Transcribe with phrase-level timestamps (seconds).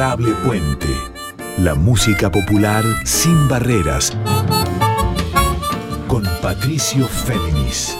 [0.00, 0.88] Adorable Puente.
[1.58, 4.16] La música popular sin barreras.
[6.08, 7.98] Con Patricio Féminis.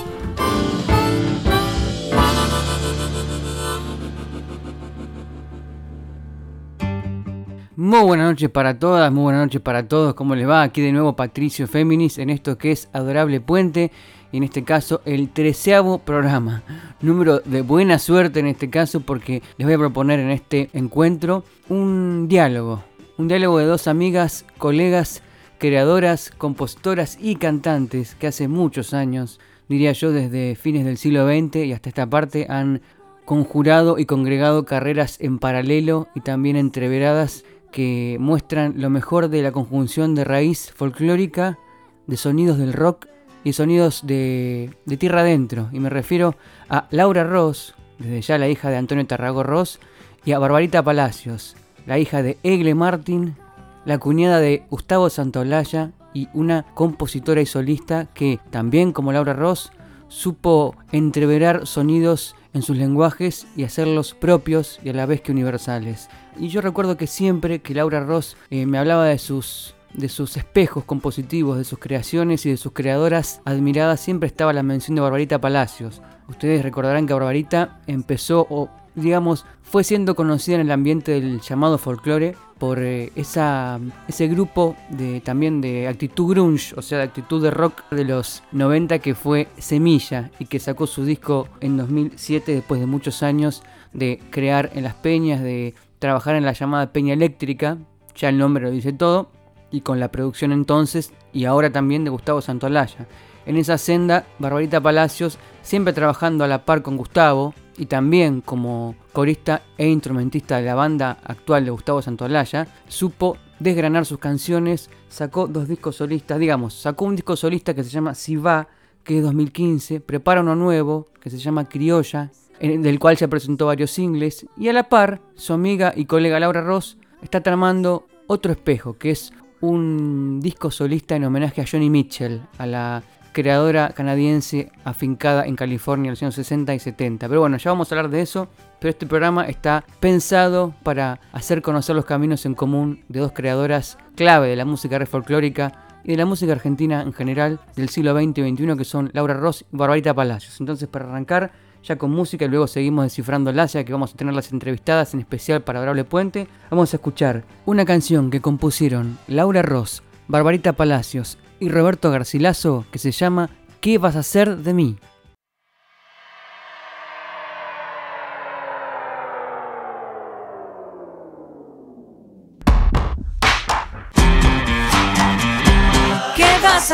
[7.77, 10.15] Muy buenas noches para todas, muy buenas noches para todos.
[10.15, 10.63] ¿Cómo les va?
[10.63, 13.93] Aquí de nuevo Patricio Féminis en esto que es Adorable Puente
[14.39, 16.63] en este caso el treceavo programa.
[17.01, 21.45] Número de buena suerte en este caso porque les voy a proponer en este encuentro
[21.69, 22.83] un diálogo.
[23.19, 25.23] Un diálogo de dos amigas, colegas,
[25.59, 31.57] creadoras, compositoras y cantantes que hace muchos años, diría yo desde fines del siglo XX
[31.57, 32.81] y hasta esta parte han
[33.25, 39.53] conjurado y congregado carreras en paralelo y también entreveradas que muestran lo mejor de la
[39.53, 41.59] conjunción de raíz folclórica,
[42.07, 43.07] de sonidos del rock
[43.45, 45.69] y sonidos de, tierra adentro.
[45.73, 46.37] Y me refiero
[46.69, 49.81] a Laura Ross, desde ya la hija de Antonio Tarrago Ross,
[50.25, 53.37] y a Barbarita Palacios, la hija de Egle Martin,
[53.85, 59.73] la cuñada de Gustavo Santaolalla y una compositora y solista que, también como Laura Ross,
[60.09, 66.09] supo entreverar sonidos en sus lenguajes y hacerlos propios y a la vez que universales.
[66.37, 70.37] Y yo recuerdo que siempre que Laura Ross eh, me hablaba de sus de sus
[70.37, 75.01] espejos compositivos, de sus creaciones y de sus creadoras admiradas, siempre estaba la mención de
[75.01, 76.03] Barbarita Palacios.
[76.29, 81.79] Ustedes recordarán que Barbarita empezó, o digamos, fue siendo conocida en el ambiente del llamado
[81.79, 87.43] folclore por eh, esa, ese grupo de, también de actitud grunge, o sea, de actitud
[87.43, 92.55] de rock de los 90 que fue Semilla y que sacó su disco en 2007
[92.55, 97.15] después de muchos años de crear en las peñas, de trabajar en la llamada peña
[97.15, 97.79] eléctrica,
[98.15, 99.31] ya el nombre lo dice todo,
[99.71, 103.07] y con la producción entonces y ahora también de Gustavo Santolaya.
[103.47, 108.95] En esa senda, Barbarita Palacios, siempre trabajando a la par con Gustavo y también como
[109.13, 115.47] corista e instrumentista de la banda actual de Gustavo Santolaya, supo desgranar sus canciones, sacó
[115.47, 118.69] dos discos solistas, digamos, sacó un disco solista que se llama Si Va,
[119.05, 122.31] que es 2015, prepara uno nuevo que se llama Criolla,
[122.61, 126.61] del cual se presentó varios singles, y a la par, su amiga y colega Laura
[126.61, 132.43] Ross está tramando otro espejo, que es un disco solista en homenaje a Johnny Mitchell,
[132.59, 137.29] a la creadora canadiense afincada en California en los años 60 y 70.
[137.29, 138.49] Pero bueno, ya vamos a hablar de eso,
[138.81, 143.99] pero este programa está pensado para hacer conocer los caminos en común de dos creadoras
[144.17, 148.15] clave de la música red folclórica y de la música argentina en general del siglo
[148.15, 150.59] XX y XXI, que son Laura Ross y Barbarita Palacios.
[150.61, 151.53] Entonces, para arrancar,
[151.83, 155.15] ya con música y luego seguimos descifrando las ya que vamos a tener las entrevistadas
[155.15, 156.49] en especial para Adorable Puente.
[156.71, 162.99] Vamos a escuchar una canción que compusieron Laura Ross, Barbarita Palacios y Roberto Garcilaso que
[162.99, 164.97] se llama ¿Qué vas a hacer de mí?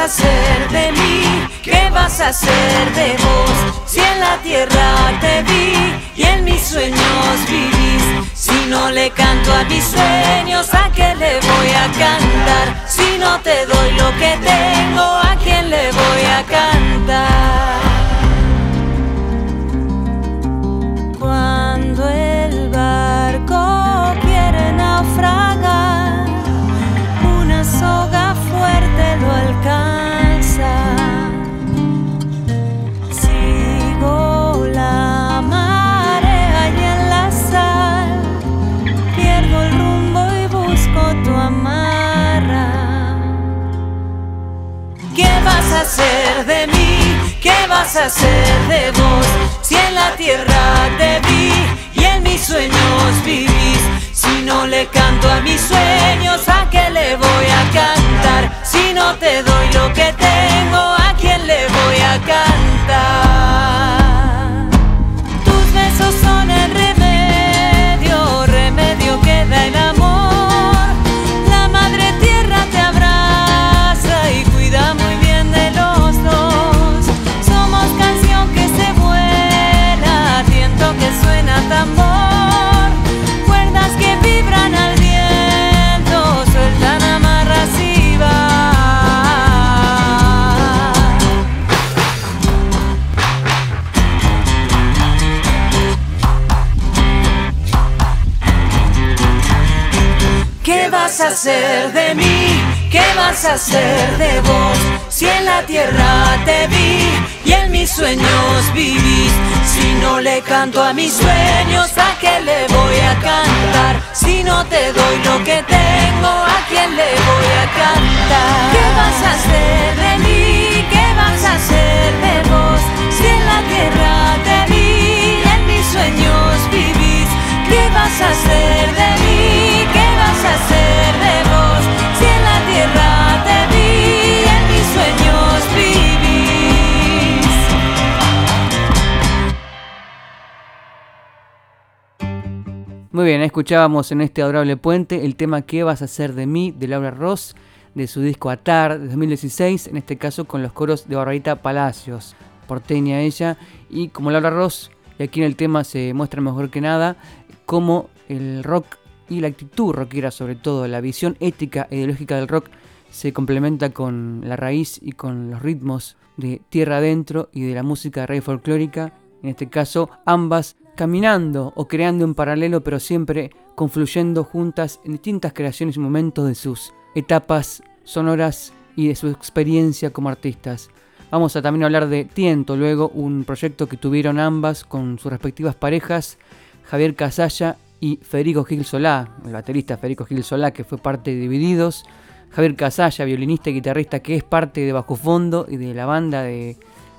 [0.07, 1.49] Hacer de mí?
[1.63, 3.83] ¿Qué vas a hacer de vos?
[3.87, 4.89] Si en la tierra
[5.21, 5.73] te vi
[6.15, 8.05] y en mis sueños vivís.
[8.33, 12.67] Si no le canto a mis sueños, ¿a qué le voy a cantar?
[12.87, 17.86] Si no te doy lo que tengo, ¿a quién le voy a cantar?
[47.95, 49.27] Hacer de vos?
[49.63, 51.53] Si en la tierra te vi
[51.95, 53.79] y en mis sueños vivís.
[54.13, 58.61] Si no le canto a mis sueños, ¿a qué le voy a cantar?
[58.65, 63.96] Si no te doy lo que tengo, ¿a quién le voy a cantar?
[101.17, 102.61] Vas a hacer de mí?
[102.91, 104.79] ¿Qué vas a hacer de vos?
[105.09, 107.09] Si en la tierra te vi
[107.45, 109.33] y en mis sueños vivís.
[109.65, 111.91] Si no le canto a mis sueños?
[111.97, 113.95] ¿A qué le voy a cantar?
[114.13, 118.73] Si no te doy lo que tengo, ¿a quién le voy a cantar?
[118.75, 120.85] ¿Qué vas a hacer de mí?
[120.91, 122.81] ¿Qué vas a hacer de vos?
[123.17, 127.29] Si en la tierra te vi, en mis sueños vivís,
[127.71, 129.76] ¿qué vas a hacer de mí?
[143.17, 146.71] Muy bien, escuchábamos en este adorable puente el tema ¿Qué vas a hacer de mí?
[146.71, 147.57] de Laura Ross,
[147.95, 152.37] de su disco Atar de 2016, en este caso con los coros de Barbarita Palacios,
[152.69, 153.57] porteña ella,
[153.89, 157.17] y como Laura Ross, y aquí en el tema se muestra mejor que nada,
[157.65, 158.99] cómo el rock
[159.29, 162.71] y la actitud rockera sobre todo, la visión ética e ideológica del rock
[163.11, 167.83] se complementa con la raíz y con los ritmos de tierra adentro y de la
[167.83, 169.13] música de raíz folclórica,
[169.43, 175.53] en este caso ambas caminando o creando en paralelo pero siempre confluyendo juntas en distintas
[175.53, 180.91] creaciones y momentos de sus etapas sonoras y de su experiencia como artistas.
[181.31, 185.75] Vamos a también hablar de Tiento, luego un proyecto que tuvieron ambas con sus respectivas
[185.75, 186.39] parejas,
[186.85, 187.77] Javier Casalla
[188.07, 192.05] y Federico Gil Solá, el baterista Federico Gil Solá que fue parte de Divididos,
[192.51, 196.43] Javier Casalla, violinista y guitarrista que es parte de Bajo Fondo y de la banda
[196.43, 196.77] de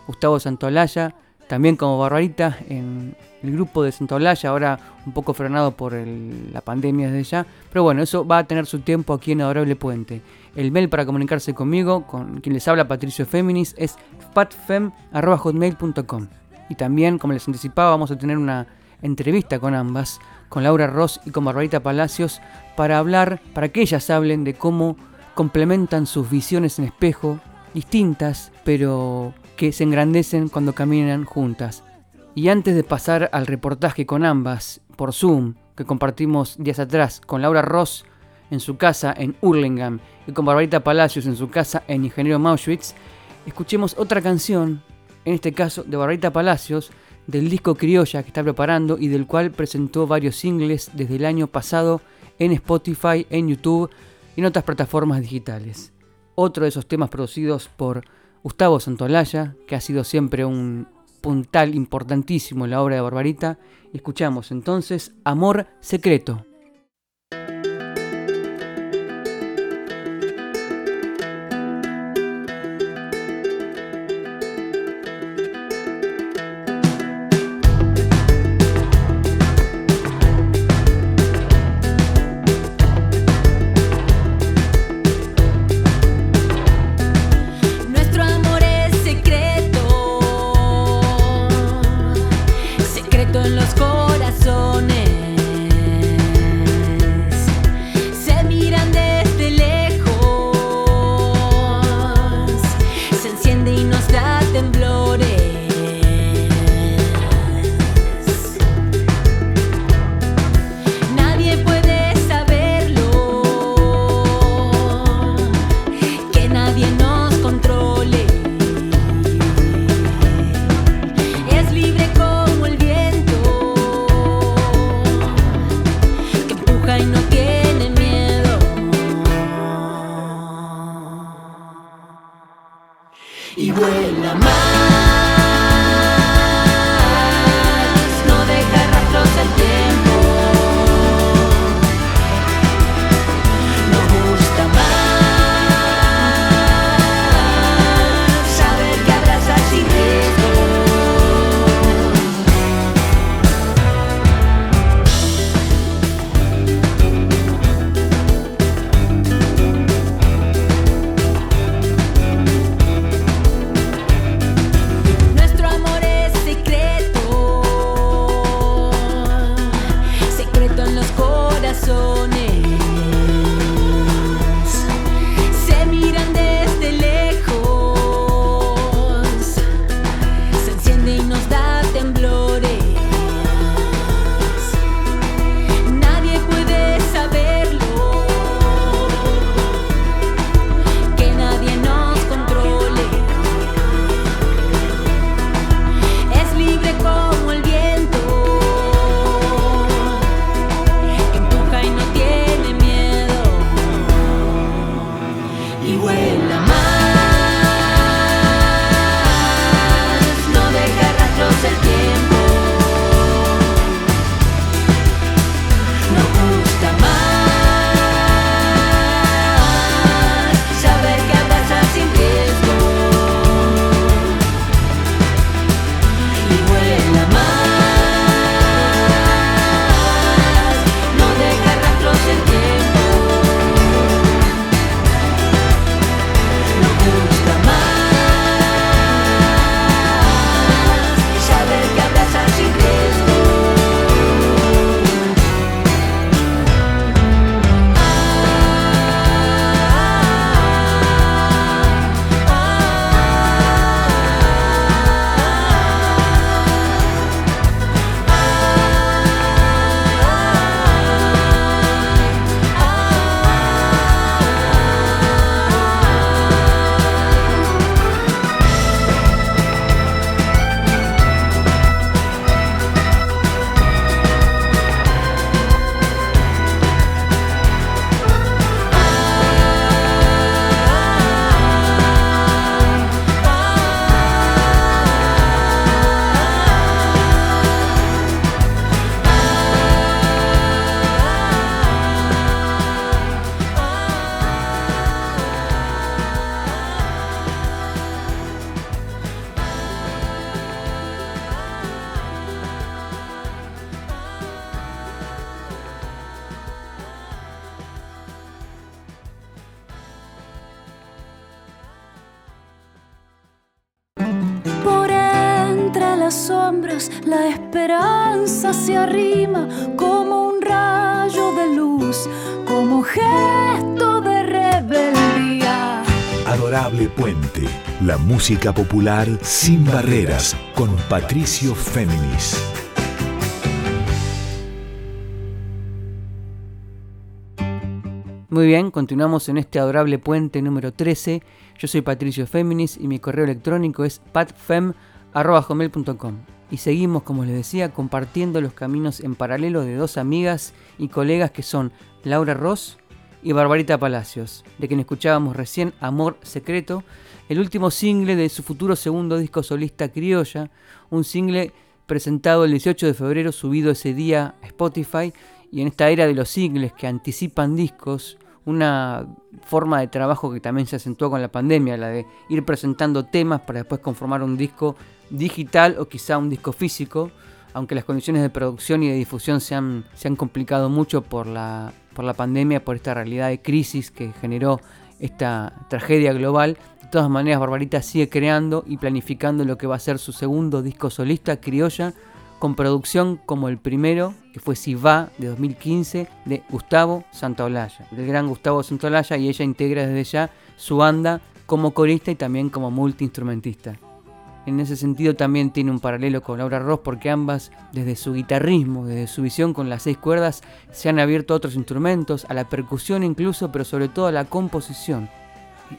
[0.07, 1.13] Gustavo Santolaya,
[1.47, 6.61] también como Barbarita en el grupo de Santolaya, ahora un poco frenado por el- la
[6.61, 10.21] pandemia desde ya, pero bueno, eso va a tener su tiempo aquí en Adorable Puente.
[10.55, 13.95] El mail para comunicarse conmigo, con quien les habla Patricio Féminis, es
[14.33, 16.27] patfem.hotmail.com.
[16.69, 18.67] Y también, como les anticipaba, vamos a tener una
[19.01, 22.41] entrevista con ambas, con Laura Ross y con Barbarita Palacios,
[22.75, 24.97] para hablar, para que ellas hablen de cómo
[25.35, 27.39] complementan sus visiones en espejo,
[27.73, 31.83] distintas, pero que se engrandecen cuando caminan juntas.
[32.35, 37.41] Y antes de pasar al reportaje con ambas por Zoom, que compartimos días atrás con
[37.41, 38.05] Laura Ross
[38.49, 42.93] en su casa en Hurlingham y con Barbarita Palacios en su casa en Ingeniero Mauschwitz,
[43.45, 44.81] escuchemos otra canción,
[45.25, 46.91] en este caso de Barbarita Palacios,
[47.27, 51.47] del disco Criolla que está preparando y del cual presentó varios singles desde el año
[51.47, 52.01] pasado
[52.39, 53.89] en Spotify, en YouTube
[54.35, 55.93] y en otras plataformas digitales.
[56.35, 58.05] Otro de esos temas producidos por
[58.43, 60.87] Gustavo Santolaya, que ha sido siempre un
[61.21, 63.59] puntal importantísimo en la obra de Barbarita.
[63.93, 66.45] Escuchamos entonces Amor Secreto.
[318.97, 322.27] Se arrima como un rayo de luz,
[322.65, 326.01] como gesto de rebeldía.
[326.47, 327.63] Adorable Puente,
[328.01, 332.59] la música popular sin barreras con Patricio Féminis.
[338.49, 341.43] Muy bien, continuamos en este adorable puente número 13.
[341.77, 344.95] Yo soy Patricio Féminis y mi correo electrónico es patfem.com.
[346.69, 351.51] Y seguimos, como les decía, compartiendo los caminos en paralelo de dos amigas y colegas
[351.51, 351.91] que son
[352.23, 352.97] Laura Ross
[353.41, 357.03] y Barbarita Palacios, de quien escuchábamos recién Amor Secreto,
[357.47, 360.69] el último single de su futuro segundo disco solista Criolla,
[361.09, 361.71] un single
[362.05, 365.33] presentado el 18 de febrero, subido ese día a Spotify,
[365.71, 369.25] y en esta era de los singles que anticipan discos, una
[369.65, 373.61] forma de trabajo que también se acentuó con la pandemia, la de ir presentando temas
[373.61, 374.97] para después conformar un disco
[375.29, 377.31] digital o quizá un disco físico,
[377.73, 381.47] aunque las condiciones de producción y de difusión se han, se han complicado mucho por
[381.47, 384.81] la, por la pandemia, por esta realidad de crisis que generó
[385.19, 386.77] esta tragedia global.
[387.01, 390.81] De todas maneras, Barbarita sigue creando y planificando lo que va a ser su segundo
[390.81, 392.13] disco solista, Criolla,
[392.59, 398.27] con producción como el primero, que fue Si va, de 2015, de Gustavo Santaolalla, del
[398.27, 402.91] gran Gustavo Santaolalla, y ella integra desde ya su banda como corista y también como
[402.91, 403.97] multiinstrumentista.
[404.65, 409.05] En ese sentido también tiene un paralelo con Laura Ross porque ambas, desde su guitarrismo,
[409.05, 410.61] desde su visión con las seis cuerdas,
[410.91, 414.43] se han abierto a otros instrumentos, a la percusión incluso, pero sobre todo a la
[414.43, 415.29] composición.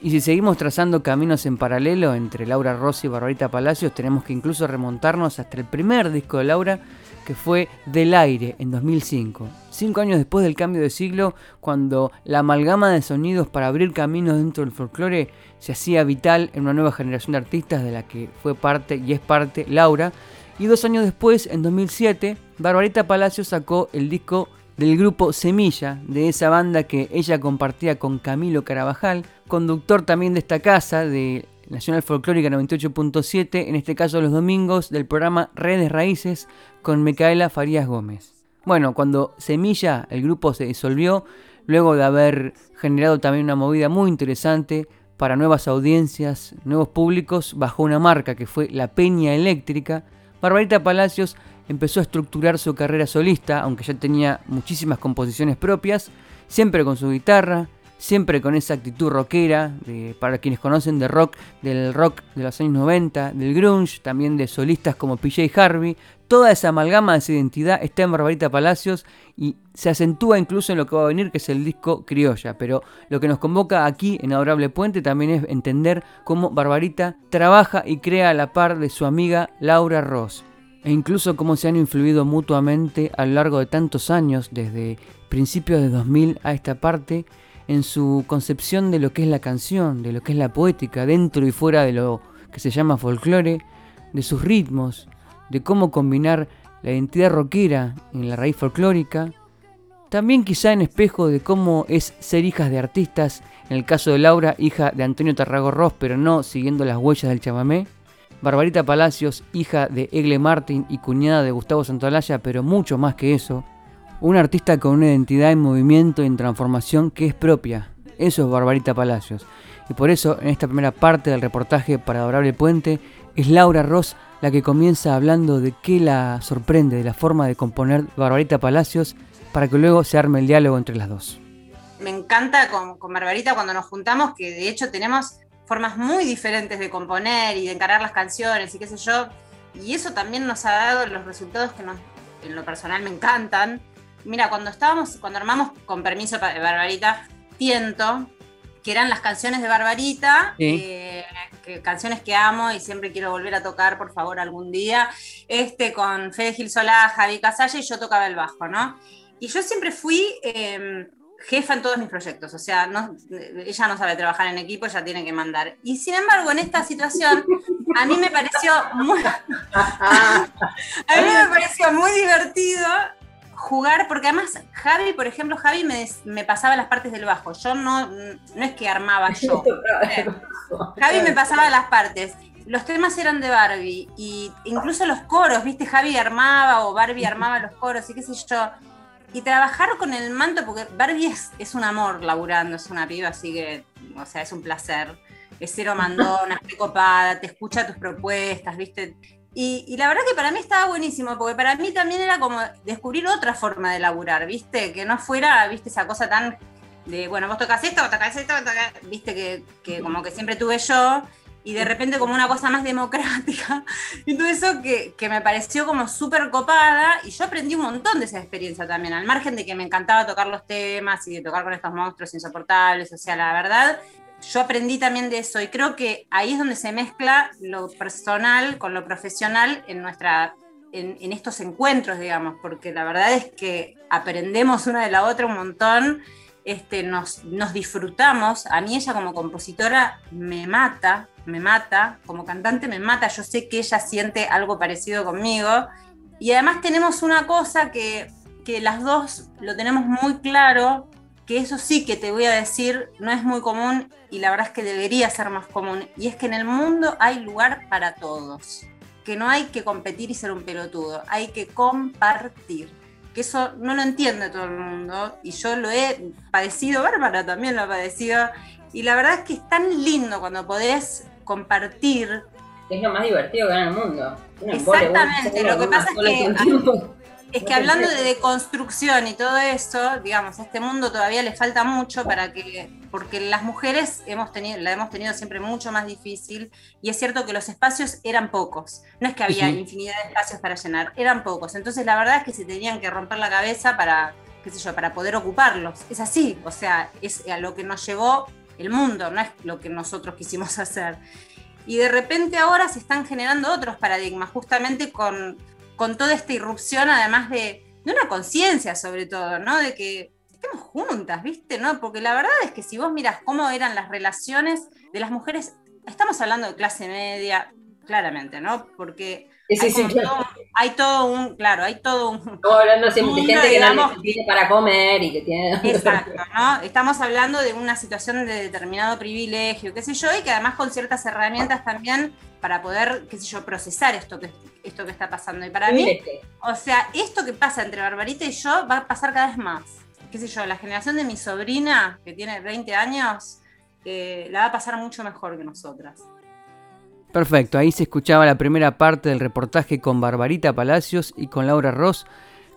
[0.02, 4.34] Y si seguimos trazando caminos en paralelo entre Laura Rossi y Barbarita Palacios, tenemos que
[4.34, 6.80] incluso remontarnos hasta el primer disco de Laura,
[7.26, 9.48] que fue Del Aire, en 2005.
[9.70, 14.36] Cinco años después del cambio de siglo, cuando la amalgama de sonidos para abrir caminos
[14.36, 18.28] dentro del folclore se hacía vital en una nueva generación de artistas de la que
[18.42, 20.12] fue parte y es parte Laura.
[20.58, 26.28] Y dos años después, en 2007, Barbarita Palacios sacó el disco del grupo Semilla, de
[26.28, 32.04] esa banda que ella compartía con Camilo Carabajal, conductor también de esta casa, de Nacional
[32.04, 36.48] Folclórica 98.7, en este caso los domingos, del programa Redes Raíces
[36.80, 38.44] con Micaela Farías Gómez.
[38.64, 41.24] Bueno, cuando Semilla, el grupo se disolvió,
[41.66, 47.82] luego de haber generado también una movida muy interesante para nuevas audiencias, nuevos públicos, bajo
[47.82, 50.04] una marca que fue La Peña Eléctrica,
[50.40, 51.36] Barbarita Palacios
[51.68, 56.10] empezó a estructurar su carrera solista, aunque ya tenía muchísimas composiciones propias,
[56.48, 59.74] siempre con su guitarra, siempre con esa actitud rockera,
[60.20, 64.46] para quienes conocen de rock, del rock de los años 90, del grunge, también de
[64.46, 65.96] solistas como PJ Harvey.
[66.28, 69.06] Toda esa amalgama de identidad está en Barbarita Palacios
[69.36, 72.56] y se acentúa incluso en lo que va a venir, que es el disco Criolla.
[72.56, 77.82] Pero lo que nos convoca aquí en Adorable Puente también es entender cómo Barbarita trabaja
[77.84, 80.44] y crea a la par de su amiga Laura Ross
[80.84, 85.80] e incluso cómo se han influido mutuamente a lo largo de tantos años, desde principios
[85.80, 87.26] de 2000 a esta parte,
[87.66, 91.04] en su concepción de lo que es la canción, de lo que es la poética,
[91.04, 92.20] dentro y fuera de lo
[92.50, 93.58] que se llama folclore,
[94.12, 95.08] de sus ritmos,
[95.50, 96.48] de cómo combinar
[96.82, 99.32] la identidad rockera en la raíz folclórica,
[100.08, 104.18] también quizá en espejo de cómo es ser hijas de artistas, en el caso de
[104.18, 107.86] Laura, hija de Antonio Tarrago Ross, pero no siguiendo las huellas del chamamé,
[108.40, 113.34] Barbarita Palacios, hija de Egle Martin y cuñada de Gustavo Santolaya, pero mucho más que
[113.34, 113.64] eso.
[114.20, 117.90] Una artista con una identidad en movimiento y en transformación que es propia.
[118.16, 119.44] Eso es Barbarita Palacios.
[119.88, 123.00] Y por eso, en esta primera parte del reportaje para Adorable Puente,
[123.34, 127.56] es Laura Ross la que comienza hablando de qué la sorprende de la forma de
[127.56, 129.16] componer Barbarita Palacios
[129.52, 131.40] para que luego se arme el diálogo entre las dos.
[132.00, 136.88] Me encanta con Barbarita cuando nos juntamos, que de hecho tenemos formas muy diferentes de
[136.88, 139.28] componer y de encarar las canciones y qué sé yo.
[139.74, 141.98] Y eso también nos ha dado los resultados que nos,
[142.42, 143.80] en lo personal me encantan.
[144.24, 148.26] Mira, cuando estábamos, cuando armamos con permiso de Barbarita, Tiento,
[148.82, 151.24] que eran las canciones de Barbarita, eh,
[151.82, 155.10] canciones que amo y siempre quiero volver a tocar, por favor, algún día,
[155.48, 158.98] este con Fede Gil Solá, Javi Casalla y yo tocaba el bajo, ¿no?
[159.38, 161.08] Y yo siempre fui em,
[161.38, 165.04] jefa en todos mis proyectos, o sea, no, ella no sabe trabajar en equipo, ella
[165.04, 165.76] tiene que mandar.
[165.82, 167.44] Y sin embargo, en esta situación,
[167.96, 169.22] a mí me pareció muy,
[169.74, 170.46] a
[171.16, 172.86] mí me pareció muy divertido
[173.54, 177.74] jugar, porque además Javi, por ejemplo, Javi me, me, pasaba las partes del bajo, yo
[177.74, 179.62] no, no es que armaba yo,
[181.00, 182.34] Javi me pasaba las partes.
[182.66, 187.60] Los temas eran de Barbie, y incluso los coros, viste, Javi armaba o Barbie armaba
[187.60, 188.70] los coros, y qué sé yo
[189.32, 193.28] y trabajar con el manto, porque Barbie es, es, un amor laburando, es una piba,
[193.28, 193.84] así que,
[194.16, 195.18] o sea, es un placer.
[195.60, 199.16] Es cero mandona, es copada, te escucha tus propuestas, ¿viste?
[199.54, 203.26] Y, la verdad que para mí estaba buenísimo, porque para mí también era como descubrir
[203.26, 204.92] otra forma de laburar, ¿viste?
[204.92, 205.88] Que no fuera, ¿viste?
[205.88, 206.56] Esa cosa tan
[207.06, 208.92] de, bueno, vos tocas esto, vos tocas esto, tocas...
[209.02, 209.34] ¿viste?
[209.34, 211.24] Que, que como que siempre tuve yo
[211.68, 213.84] y de repente como una cosa más democrática.
[214.24, 218.18] Y todo eso que, que me pareció como súper copada y yo aprendí un montón
[218.20, 221.42] de esa experiencia también, al margen de que me encantaba tocar los temas y de
[221.42, 224.00] tocar con estos monstruos insoportables, o sea, la verdad,
[224.50, 228.78] yo aprendí también de eso y creo que ahí es donde se mezcla lo personal
[228.78, 230.54] con lo profesional en nuestra...
[230.90, 235.44] En, en estos encuentros, digamos, porque la verdad es que aprendemos una de la otra
[235.44, 236.22] un montón
[236.68, 238.66] este, nos, nos, disfrutamos.
[238.66, 243.68] A mí ella como compositora me mata, me mata, como cantante me mata, yo sé
[243.68, 245.68] que ella siente algo parecido conmigo.
[246.38, 248.30] Y además tenemos una cosa que,
[248.64, 251.08] que las dos lo tenemos muy claro,
[251.46, 254.66] que eso sí que te voy a decir, no es muy común y la verdad
[254.68, 258.14] es que debería ser más común, y es que en el mundo hay lugar para
[258.14, 258.82] todos,
[259.24, 262.90] que no hay que competir y ser un pelotudo, hay que compartir
[263.34, 265.38] que eso no lo entiende todo el mundo.
[265.42, 268.48] Y yo lo he padecido, Bárbara también lo ha padecido.
[268.92, 272.44] Y la verdad es que es tan lindo cuando podés compartir.
[272.90, 274.36] Es lo más divertido que hay en el mundo.
[274.66, 277.18] Exactamente, lo que pasa es que
[277.50, 281.82] es que hablando de deconstrucción y todo eso, digamos, a este mundo todavía le falta
[281.82, 286.70] mucho para que, porque las mujeres hemos tenido, la hemos tenido siempre mucho más difícil
[287.00, 290.60] y es cierto que los espacios eran pocos, no es que había infinidad de espacios
[290.60, 293.96] para llenar, eran pocos, entonces la verdad es que se tenían que romper la cabeza
[293.96, 297.82] para, qué sé yo, para poder ocuparlos, es así, o sea, es a lo que
[297.82, 298.46] nos llevó
[298.78, 301.18] el mundo, no es lo que nosotros quisimos hacer.
[301.86, 305.56] Y de repente ahora se están generando otros paradigmas, justamente con
[305.98, 309.76] con toda esta irrupción, además de, una conciencia sobre todo, ¿no?
[309.76, 311.76] De que estemos juntas, ¿viste?
[311.76, 312.00] ¿No?
[312.00, 315.74] Porque la verdad es que si vos miras cómo eran las relaciones de las mujeres,
[316.06, 317.70] estamos hablando de clase media,
[318.06, 318.86] claramente, ¿no?
[318.96, 320.46] Porque hay, todo,
[321.26, 322.38] un, claro, hay todo un...
[322.38, 325.74] Estamos hablando siempre de gente que tiene para comer y que tiene...
[325.84, 326.80] Exacto, ¿no?
[326.82, 330.90] Estamos hablando de una situación de determinado privilegio, qué sé yo, y que además con
[330.90, 334.50] ciertas herramientas también para poder, qué sé yo, procesar esto que,
[334.82, 335.66] esto que está pasando.
[335.66, 336.20] Y para mí,
[336.62, 339.82] o sea, esto que pasa entre Barbarita y yo va a pasar cada vez más.
[340.30, 343.60] Qué sé yo, la generación de mi sobrina, que tiene 20 años,
[344.04, 346.22] eh, la va a pasar mucho mejor que nosotras.
[347.32, 351.90] Perfecto, ahí se escuchaba la primera parte del reportaje con Barbarita Palacios y con Laura
[351.90, 352.26] Ross,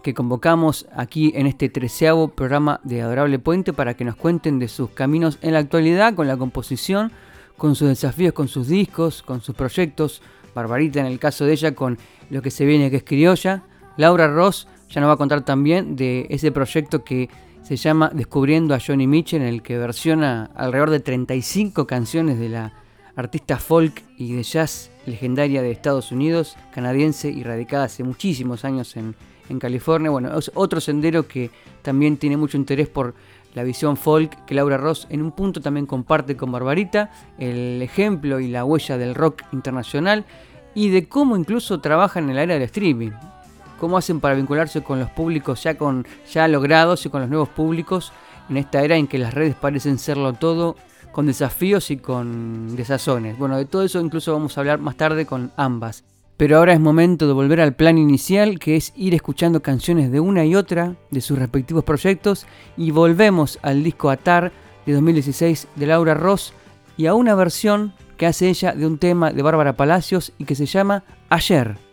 [0.03, 4.67] que convocamos aquí en este treceavo programa de Adorable Puente para que nos cuenten de
[4.67, 7.13] sus caminos en la actualidad con la composición,
[7.57, 10.21] con sus desafíos, con sus discos, con sus proyectos.
[10.53, 11.97] Barbarita en el caso de ella con
[12.29, 13.63] lo que se viene que es criolla.
[13.95, 17.29] Laura Ross ya nos va a contar también de ese proyecto que
[17.63, 22.49] se llama Descubriendo a Johnny Mitchell, en el que versiona alrededor de 35 canciones de
[22.49, 22.80] la
[23.15, 28.95] artista folk y de jazz legendaria de Estados Unidos, canadiense y radicada hace muchísimos años
[28.97, 29.15] en,
[29.49, 30.11] en California.
[30.11, 31.49] Bueno, es otro sendero que
[31.81, 33.13] también tiene mucho interés por
[33.53, 38.39] la visión folk que Laura Ross en un punto también comparte con Barbarita, el ejemplo
[38.39, 40.25] y la huella del rock internacional
[40.73, 43.11] y de cómo incluso trabajan en la era del streaming.
[43.79, 47.49] Cómo hacen para vincularse con los públicos ya, con, ya logrados y con los nuevos
[47.49, 48.13] públicos
[48.49, 50.75] en esta era en que las redes parecen serlo todo,
[51.11, 53.37] con desafíos y con desazones.
[53.37, 56.03] Bueno, de todo eso incluso vamos a hablar más tarde con ambas.
[56.37, 60.19] Pero ahora es momento de volver al plan inicial, que es ir escuchando canciones de
[60.19, 62.47] una y otra de sus respectivos proyectos,
[62.77, 64.51] y volvemos al disco Atar
[64.85, 66.53] de 2016 de Laura Ross
[66.97, 70.55] y a una versión que hace ella de un tema de Bárbara Palacios y que
[70.55, 71.90] se llama Ayer.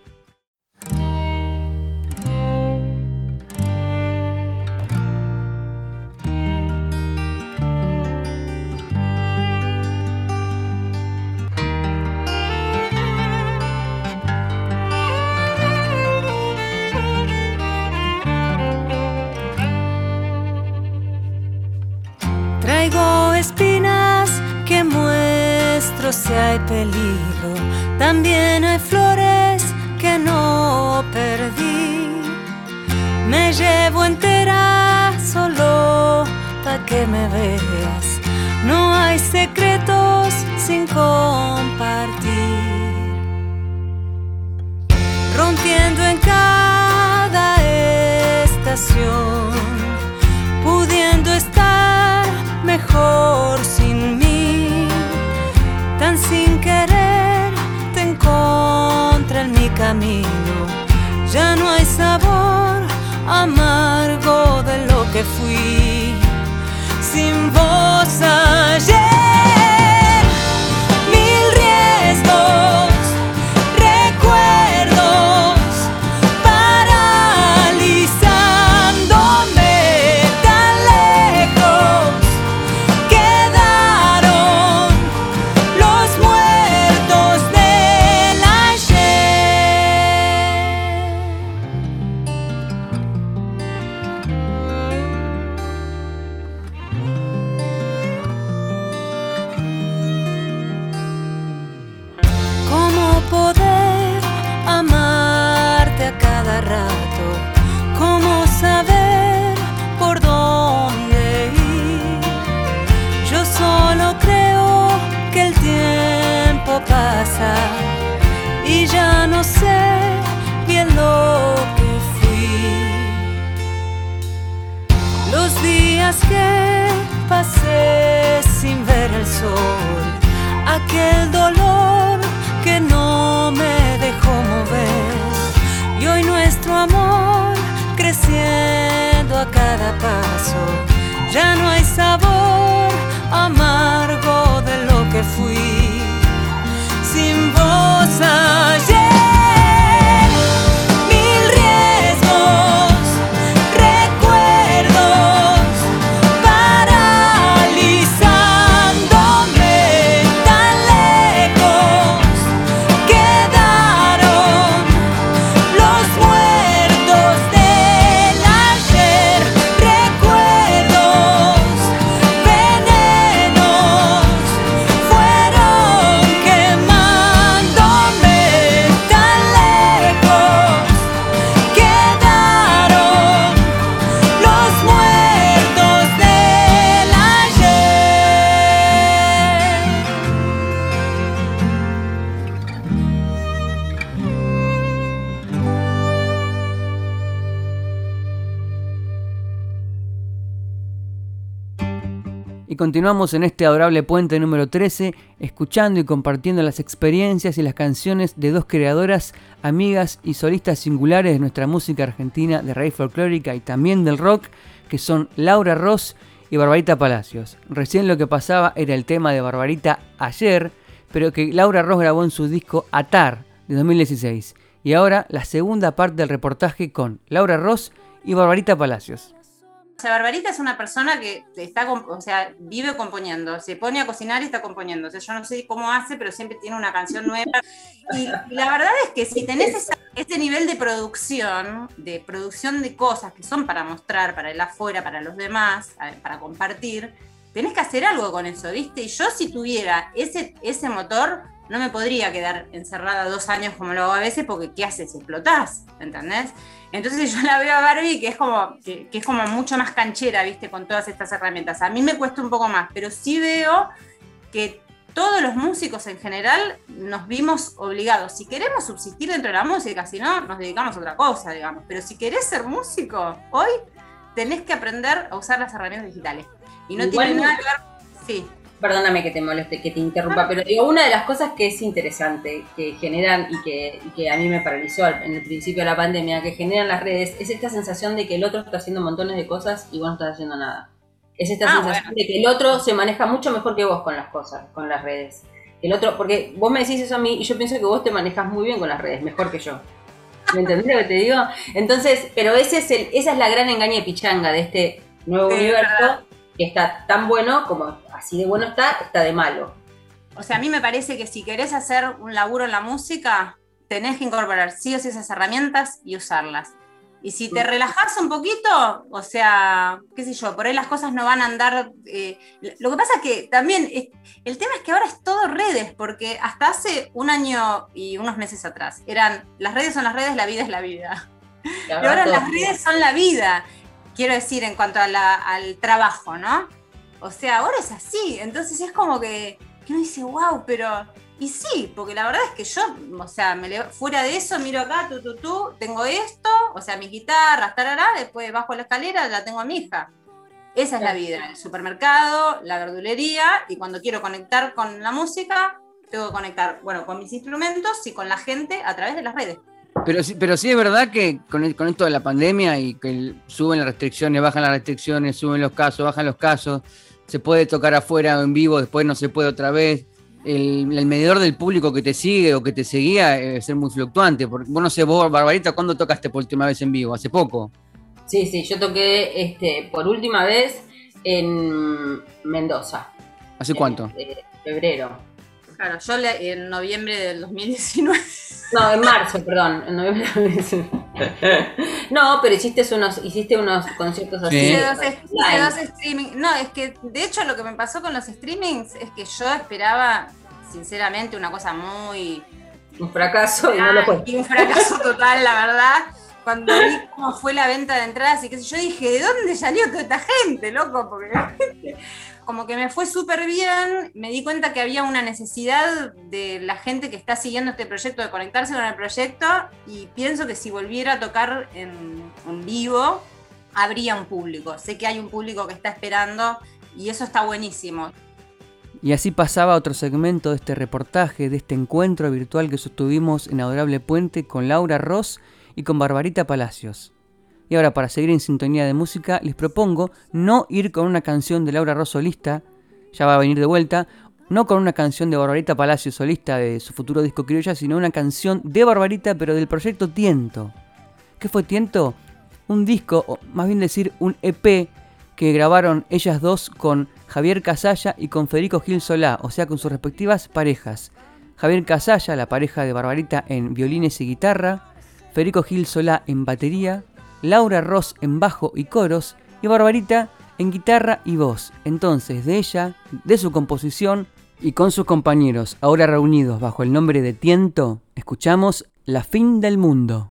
[27.99, 29.63] También hay flores
[29.99, 32.07] que no perdí.
[33.29, 36.25] Me llevo entera solo
[36.65, 38.21] para que me veas.
[38.65, 42.08] No hay secretos sin compartir.
[130.79, 132.21] Aquel dolor
[132.65, 135.15] que no me dejó mover.
[136.01, 137.55] Y hoy nuestro amor
[137.97, 140.61] creciendo a cada paso,
[141.33, 142.91] ya no hay sabor
[143.31, 146.03] amargo de lo que fui.
[147.13, 148.98] Sin voz ayer.
[202.99, 208.35] Continuamos en este adorable puente número 13, escuchando y compartiendo las experiencias y las canciones
[208.35, 213.61] de dos creadoras, amigas y solistas singulares de nuestra música argentina de raíz folclórica y
[213.61, 214.47] también del rock,
[214.89, 216.17] que son Laura Ross
[216.51, 217.57] y Barbarita Palacios.
[217.69, 220.73] Recién lo que pasaba era el tema de Barbarita ayer,
[221.13, 224.57] pero que Laura Ross grabó en su disco Atar de 2016.
[224.83, 227.93] Y ahora la segunda parte del reportaje con Laura Ross
[228.25, 229.37] y Barbarita Palacios.
[229.99, 234.07] O sea, Barbarita es una persona que está, o sea, vive componiendo, se pone a
[234.07, 235.09] cocinar y está componiendo.
[235.09, 237.51] O sea, yo no sé cómo hace, pero siempre tiene una canción nueva.
[238.13, 243.33] Y, la verdad es que si tenés ese nivel de producción, de producción de cosas
[243.33, 245.91] que son para mostrar, para el afuera, para los demás,
[246.23, 247.13] para compartir,
[247.53, 249.03] tenés que hacer algo con eso, ¿viste?
[249.03, 253.95] Y yo si tuviera ese, ese motor, no me podría quedar encerrada dos años como
[253.95, 255.17] lo hago a veces, porque ¿qué haces?
[255.17, 256.53] Explotás, ¿entendés?
[256.93, 260.43] Entonces yo la veo a Barbie que es como, que, es como mucho más canchera,
[260.43, 260.71] ¿viste?
[260.71, 261.83] Con todas estas herramientas.
[261.83, 263.89] A mí me cuesta un poco más, pero sí veo
[264.53, 264.81] que
[265.13, 268.37] todos los músicos en general nos vimos obligados.
[268.37, 271.85] Si queremos subsistir dentro de la música, si no, nos dedicamos a otra cosa, digamos.
[271.89, 273.69] Pero si querés ser músico, hoy
[274.35, 276.47] tenés que aprender a usar las herramientas digitales.
[276.89, 277.73] Y no tiene nada que ver.
[278.27, 278.47] Sí
[278.81, 281.83] perdóname que te moleste, que te interrumpa, pero digo, una de las cosas que es
[281.83, 286.43] interesante, que generan y que, a mí me paralizó en el principio de la pandemia,
[286.43, 289.47] que generan las redes, es esta sensación de que el otro está haciendo montones de
[289.47, 290.91] cosas y vos no estás haciendo nada.
[291.37, 294.17] Es esta ah, sensación de que el otro se maneja mucho mejor que vos con
[294.17, 295.43] las cosas, con las redes.
[295.83, 298.11] El otro, porque vos me decís eso a mí y yo pienso que vos te
[298.11, 299.81] manejas muy bien con las redes, mejor que yo.
[300.55, 301.37] ¿Me entendés lo que te digo?
[301.75, 306.28] Entonces, pero ese es el, esa es la gran engaña pichanga de este nuevo universo
[306.59, 309.73] que está tan bueno como así de bueno está, está de malo.
[310.37, 313.59] O sea, a mí me parece que si querés hacer un laburo en la música,
[313.89, 316.75] tenés que incorporar sí o sí esas herramientas y usarlas.
[317.21, 317.67] Y si te mm.
[317.67, 321.47] relajas un poquito, o sea, qué sé yo, por ahí las cosas no van a
[321.47, 321.91] andar.
[322.07, 322.39] Eh,
[322.79, 323.91] lo que pasa es que también
[324.45, 328.37] el tema es que ahora es todo redes, porque hasta hace un año y unos
[328.37, 331.29] meses atrás eran las redes son las redes, la vida es la vida.
[331.89, 333.65] y ahora las redes son la vida
[334.19, 336.69] quiero decir, en cuanto al trabajo, ¿no?
[337.21, 341.07] O sea, ahora es así, entonces es como que, que uno dice, wow, pero...
[341.39, 342.83] Y sí, porque la verdad es que yo,
[343.17, 346.97] o sea, me fuera de eso, miro acá, tú, tú, tú, tengo esto, o sea,
[346.97, 350.11] mis guitarras, tarará, después bajo la escalera, la tengo a mi hija.
[350.75, 355.81] Esa es la vida, el supermercado, la verdulería, y cuando quiero conectar con la música,
[356.11, 359.37] tengo que conectar, bueno, con mis instrumentos y con la gente a través de las
[359.37, 359.59] redes.
[360.05, 363.79] Pero sí, pero sí es verdad que con, esto de la pandemia y que suben
[363.79, 366.83] las restricciones, bajan las restricciones, suben los casos, bajan los casos,
[367.27, 370.07] se puede tocar afuera en vivo, después no se puede otra vez.
[370.45, 374.47] El, medidor del público que te sigue o que te seguía debe ser muy fluctuante.
[374.49, 377.13] Porque, vos no sé, vos, Barbarita, ¿cuándo tocaste por última vez en vivo?
[377.13, 377.71] ¿Hace poco?
[378.27, 380.83] Sí, sí, yo toqué este, por última vez
[381.25, 383.09] en Mendoza.
[383.59, 384.11] ¿Hace cuánto?
[384.17, 385.28] En, febrero.
[385.79, 388.21] Claro, yo en noviembre del 2019.
[388.71, 389.83] No, en marzo, perdón.
[389.89, 390.27] En noviembre
[392.11, 394.59] No, pero hiciste unos, hiciste unos conciertos así.
[394.59, 396.33] Hice dos, streaming.
[396.35, 399.51] No, es que de hecho lo que me pasó con los streamings es que yo
[399.55, 400.29] esperaba,
[400.71, 402.45] sinceramente, una cosa muy.
[403.01, 404.23] Un fracaso y no lo fue.
[404.37, 405.95] un fracaso total, la verdad.
[406.45, 409.57] Cuando vi cómo fue la venta de entradas y qué sé yo, dije, ¿de dónde
[409.57, 411.09] salió toda esta gente, loco?
[411.09, 411.97] Porque
[412.49, 416.77] como que me fue súper bien, me di cuenta que había una necesidad de la
[416.77, 419.45] gente que está siguiendo este proyecto de conectarse con el proyecto
[419.87, 422.33] y pienso que si volviera a tocar en,
[422.65, 423.21] vivo,
[423.75, 424.79] habría un público.
[424.79, 426.57] Sé que hay un público que está esperando
[426.97, 428.13] y eso está buenísimo.
[429.03, 433.61] Y así pasaba otro segmento de este reportaje, de este encuentro virtual que sostuvimos en
[433.61, 435.39] Adorable Puente con Laura Ross
[435.77, 437.13] y con Barbarita Palacios.
[437.69, 441.65] Y ahora para seguir en sintonía de música les propongo no ir con una canción
[441.65, 442.63] de Laura Ross solista,
[443.13, 444.09] ya va a venir de vuelta,
[444.49, 448.11] no con una canción de Barbarita Palacios solista de su futuro disco criolla, sino una
[448.11, 450.73] canción de Barbarita pero del proyecto Tiento.
[451.39, 452.15] ¿Qué fue Tiento?
[452.67, 454.89] Un disco, o más bien decir un EP
[455.37, 459.79] que grabaron ellas dos con Javier Casalla y con Federico Gil Solá, o sea, con
[459.79, 461.13] sus respectivas parejas.
[461.57, 464.93] Javier Casalla, la pareja de Barbarita en violines y guitarra,
[465.33, 467.05] Federico Gil Solá en batería,
[467.43, 471.73] Laura Ross en bajo y coros, y Barbarita en guitarra y voz.
[471.85, 474.27] Entonces, de ella, de su composición
[474.61, 479.79] y con sus compañeros, ahora reunidos bajo el nombre de Tiento, escuchamos La fin del
[479.79, 480.31] mundo.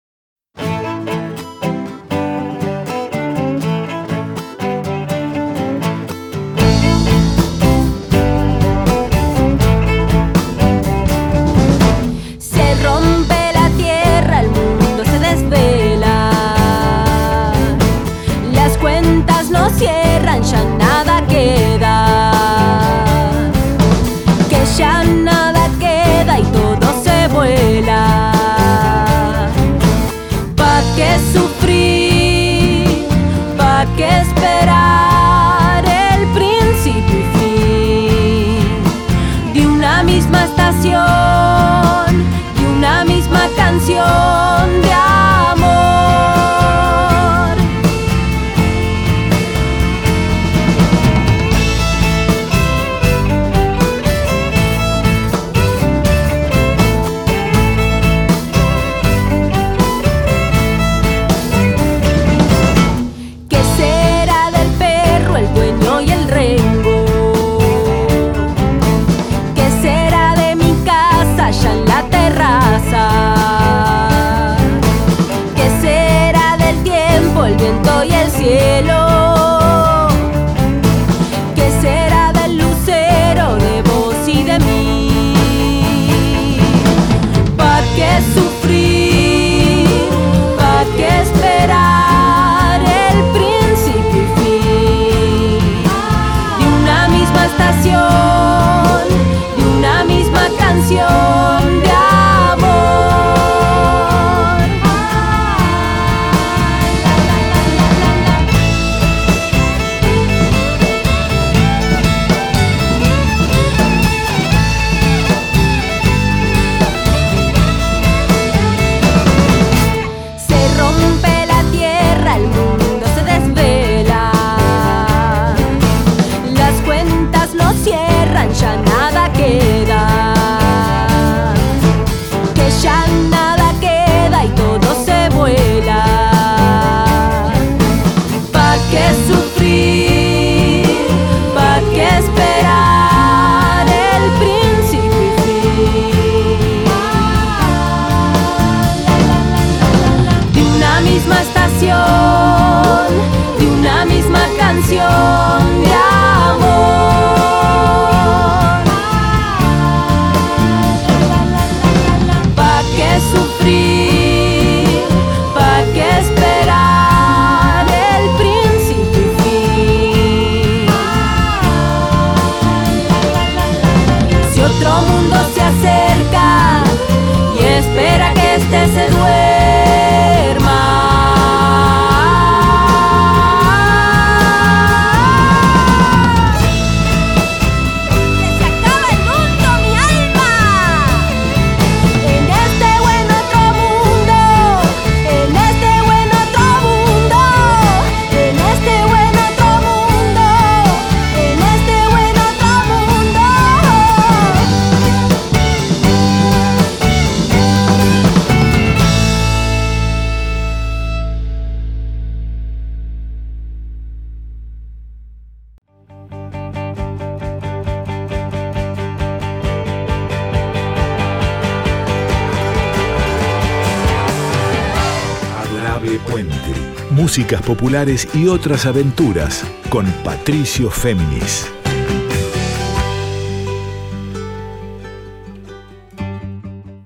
[227.35, 231.69] Músicas populares y otras aventuras con Patricio Féminis.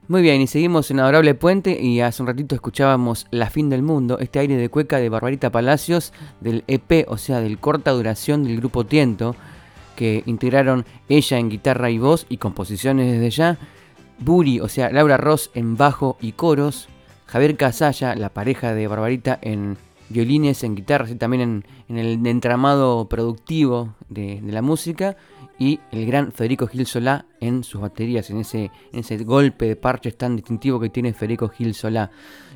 [0.07, 3.81] Muy bien, y seguimos en Adorable Puente y hace un ratito escuchábamos La fin del
[3.81, 8.43] mundo, este aire de cueca de Barbarita Palacios del EP, o sea, del corta duración
[8.43, 9.35] del grupo Tiento,
[9.95, 13.57] que integraron ella en guitarra y voz y composiciones desde ya,
[14.19, 16.87] Buri, o sea, Laura Ross en bajo y coros,
[17.25, 19.77] Javier Casalla, la pareja de Barbarita en
[20.09, 25.15] violines, en guitarras y también en, el entramado productivo de, la música,
[25.57, 29.75] y el gran Federico Gil Solá en sus baterías, en ese, en ese golpe de
[29.75, 32.11] parches tan distintivo que tiene Federico Gil Solá.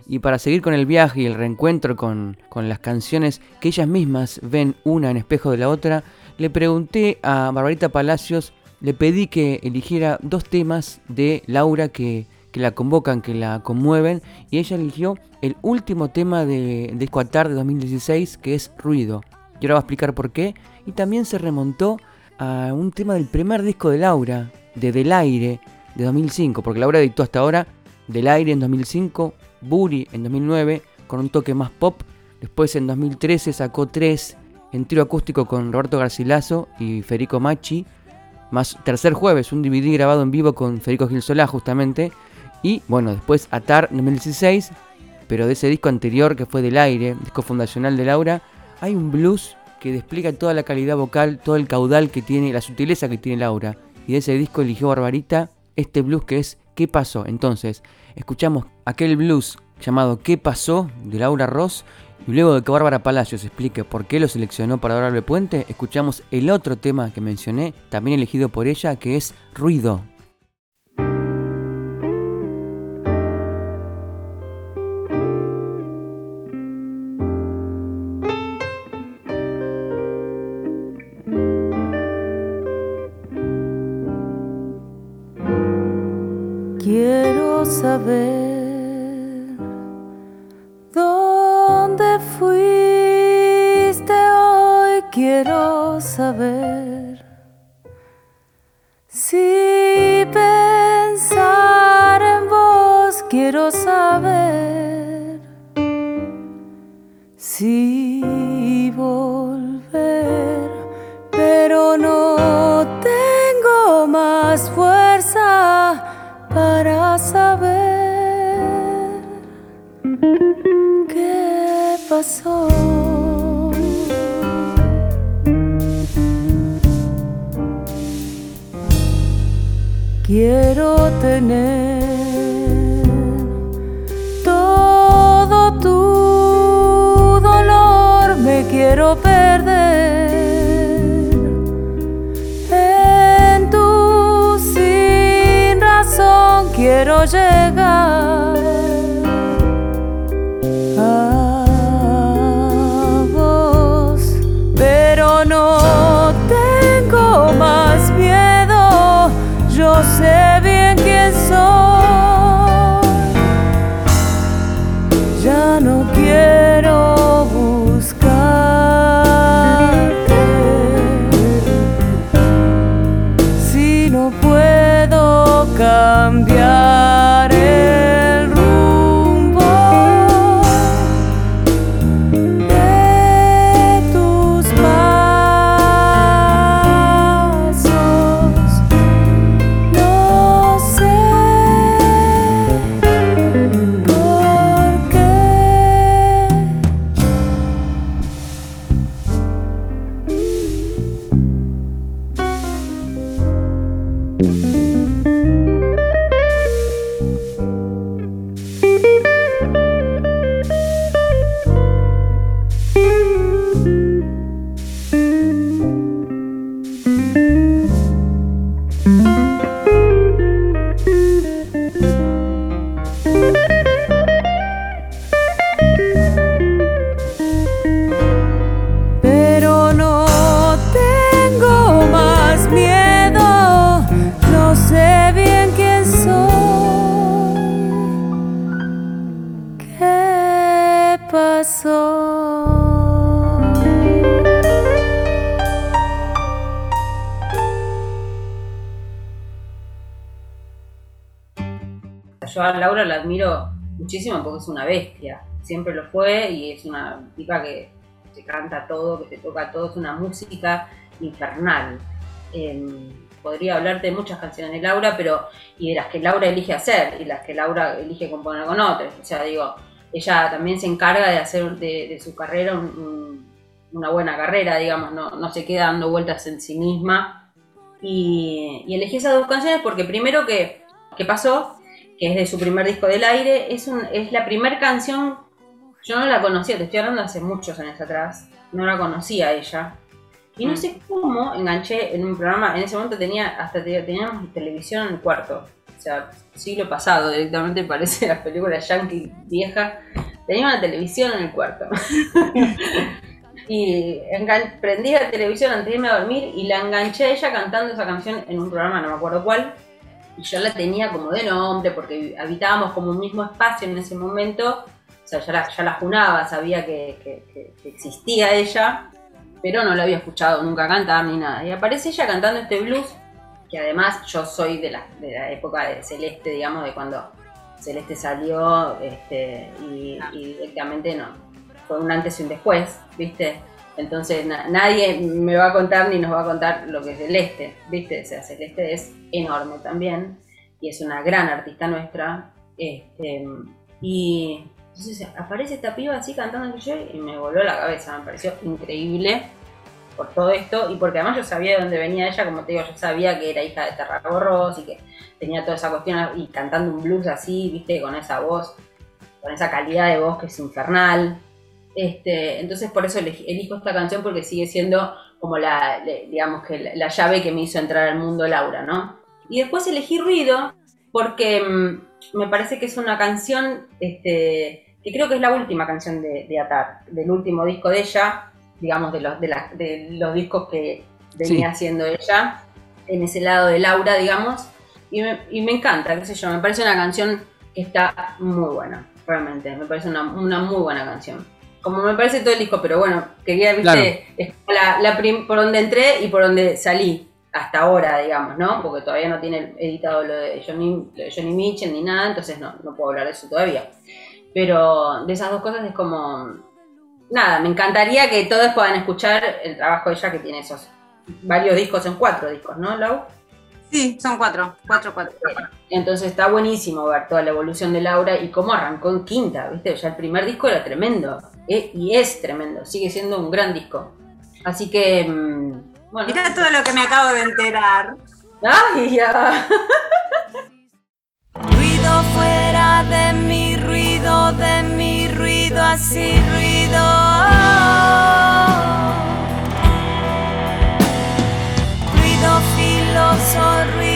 [0.08, 3.88] Y para seguir con el viaje y el reencuentro con, con las canciones que ellas
[3.88, 6.04] mismas ven una en espejo de la otra,
[6.38, 12.28] le pregunté a Barbarita Palacios, le pedí que eligiera dos temas de Laura que,
[12.60, 17.56] la convocan, que la conmueven, y ella eligió el último tema de, de Escuatar de
[17.56, 19.22] 2016, que es Ruido.
[19.60, 20.56] Y ahora va a explicar por qué.
[20.86, 21.98] Y también se remontó
[22.38, 25.60] a un tema del primer disco de Laura, de Del Aire,
[25.96, 27.68] de 2005, porque Laura editó hasta ahora
[28.08, 32.02] Del Aire en 2005, Buri en 2009, con un toque más pop.
[32.42, 34.36] Después en 2013 sacó tres
[34.74, 37.86] en tiro acústico con Roberto Garcilaso y Federico Machi.
[38.52, 42.12] Más tercer jueves, un DVD grabado en vivo con Federico Gil Solá justamente.
[42.63, 44.71] Y bueno, después Atar 2016,
[45.28, 48.41] pero de ese disco anterior que fue del aire, disco fundacional de Laura,
[48.82, 52.62] hay un blues que despliega toda la calidad vocal, todo el caudal que tiene, la
[52.62, 53.78] sutileza que tiene Laura.
[54.08, 57.26] Y de ese disco eligió Barbarita este blues que es ¿Qué pasó?
[57.28, 57.84] Entonces,
[58.15, 60.89] escuchamos aquel blues llamado ¿Qué pasó?
[61.04, 61.86] de Laura Ross
[62.28, 66.23] y luego de que Bárbara Palacios explique por qué lo seleccionó para Adorable Puente, escuchamos
[66.32, 70.02] el otro tema que mencioné, también elegido por ella, que es Ruido.
[254.68, 255.41] Una bestia.
[255.61, 257.89] Siempre lo fue y es una tipa que
[258.36, 259.89] te canta todo, que te toca todo.
[259.91, 260.89] Es una música
[261.22, 261.99] infernal.
[262.51, 263.11] Em,
[263.41, 265.47] podría hablarte de muchas canciones de Laura, pero
[265.78, 269.14] y de las que Laura elige hacer y las que Laura elige componer con otros.
[269.22, 269.76] O sea, digo,
[270.14, 273.53] ella también se encarga de hacer de, su carrera un, un-
[273.93, 277.51] una buena carrera, digamos, no, no se queda dando vueltas en sí misma.
[278.01, 280.82] Y, y elegí esas dos canciones porque primero que,
[281.16, 281.78] que pasó,
[282.20, 285.38] que es de su primer disco del aire, es, un, es la primera canción,
[286.03, 289.95] yo no la conocía, te estoy hablando hace muchos años atrás, no la conocía ella.
[290.57, 290.78] Y no Mm.
[290.78, 295.14] sé cómo enganché en un programa, en ese momento tenía hasta te- teníamos televisión en
[295.16, 295.66] el cuarto,
[295.97, 299.99] o sea, siglo pasado directamente parece la película yankee vieja,
[300.45, 301.86] tenía una televisión en el cuarto.
[303.68, 304.20] y
[304.82, 308.05] prendí la televisión antes de irme a dormir y la enganché a ella cantando esa
[308.05, 309.74] canción en un programa, no me acuerdo cuál,
[310.38, 314.15] y yo la tenía como de nombre porque habitábamos como un mismo espacio en ese
[314.15, 319.11] momento, o sea, ya la, ya la junaba, sabía que, existía ella,
[319.61, 321.63] pero no la había escuchado nunca cantar ni nada.
[321.63, 323.15] Y aparece ella cantando este blues,
[323.69, 327.31] que además yo soy de la, de la época de Celeste, digamos, de cuando
[327.79, 331.27] Celeste salió este, y, y directamente no,
[331.88, 333.61] fue un antes y un después, ¿viste?
[333.98, 337.18] Entonces na- nadie me va a contar ni nos va a contar lo que es
[337.18, 338.22] Celeste, ¿viste?
[338.22, 340.39] O sea, Celeste es enorme también
[340.82, 342.52] y es una gran artista nuestra.
[342.78, 343.46] Este,
[344.02, 348.54] y entonces aparece esta piba así cantando en y me voló la cabeza, me pareció
[348.64, 349.44] increíble
[350.18, 352.84] por todo esto y porque además yo sabía de dónde venía ella, como te digo,
[352.88, 354.98] yo sabía que era hija de Terragorros y que
[355.39, 358.76] tenía toda esa cuestión y cantando un blues así, viste, con esa voz,
[359.41, 361.38] con esa calidad de voz que es infernal.
[361.96, 366.96] Este, entonces por eso elijo esta canción porque sigue siendo como la, digamos que la,
[366.96, 369.18] la llave que me hizo entrar al mundo Laura, ¿no?
[369.50, 370.74] Y después elegí Ruido
[371.12, 375.86] porque mm, me parece que es una canción, este, que creo que es la última
[375.86, 380.08] canción de, de Atar, del último disco de ella, digamos, de los, de la- de
[380.12, 381.04] los discos que
[381.38, 382.62] venía haciendo ella,
[383.08, 384.68] en ese lado de Laura, digamos,
[385.12, 387.44] y me, y me encanta, qué sé yo, me parece una canción
[387.76, 391.46] que está muy buena, realmente, me parece una, una muy buena canción.
[391.84, 395.45] Como me parece todo el disco, pero bueno, quería, viste, es como la, la prim-
[395.45, 398.81] por donde entré y por donde salí hasta ahora, digamos, ¿no?
[398.81, 402.57] Porque todavía no tiene editado lo de Johnny, lo de Johnny Mitchell ni nada, entonces
[402.57, 403.91] no, no puedo hablar de eso todavía.
[404.53, 406.55] Pero de esas dos cosas es como.
[407.29, 410.88] Nada, me encantaría que todos puedan escuchar el trabajo de ella que tiene esos
[411.41, 413.21] varios discos, en cuatro discos, ¿no, Lau?
[413.94, 415.38] Sí, son cuatro, cuatro, cuatro.
[415.91, 419.96] Entonces está buenísimo ver toda la evolución de Laura y cómo arrancó en quinta, ¿viste?
[419.96, 421.38] Ya el primer disco era tremendo.
[421.68, 424.12] eh, y es tremendo, sigue siendo un gran disco.
[424.66, 425.26] Así que.
[425.30, 426.28] mm, Bueno.
[426.28, 428.16] Mirá todo lo que me acabo de enterar.
[428.64, 429.68] ¡Ay, ya!
[431.54, 436.74] Ruido fuera de mi ruido, de mi ruido, así ruido.
[436.74, 437.04] Ruido
[443.39, 444.12] sorry.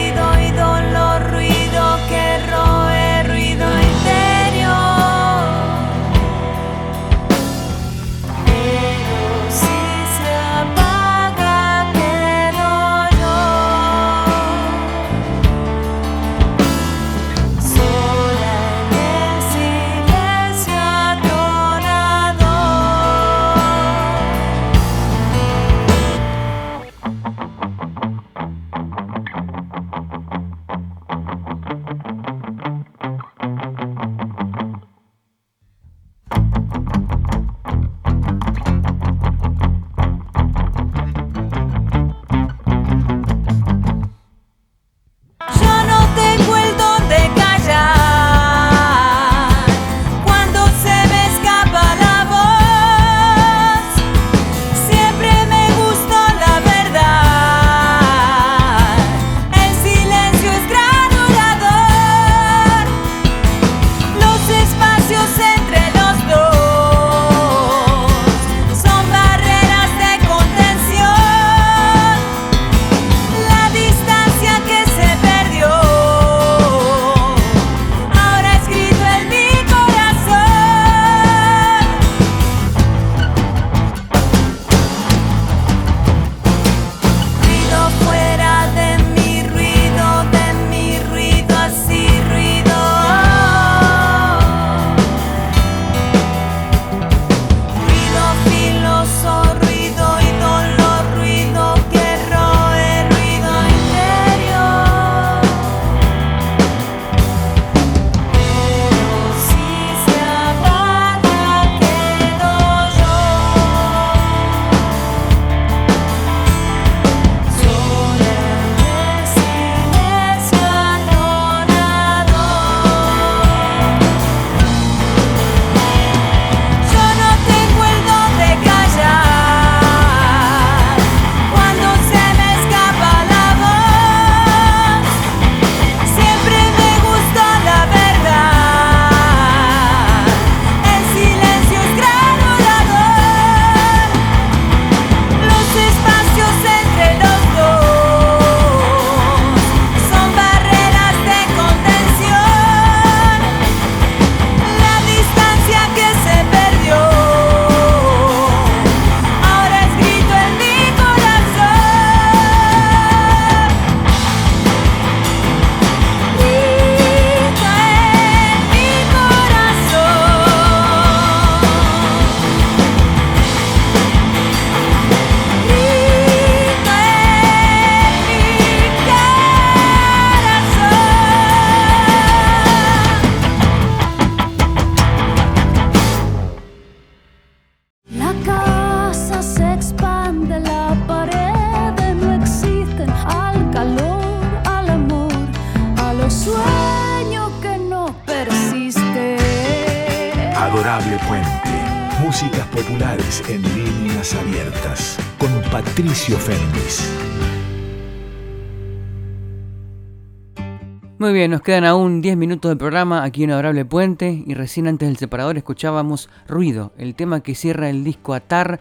[211.18, 214.88] Muy bien, nos quedan aún 10 minutos de programa aquí en Adorable Puente y recién
[214.88, 218.78] antes del separador escuchábamos Ruido, el tema que cierra el disco Atar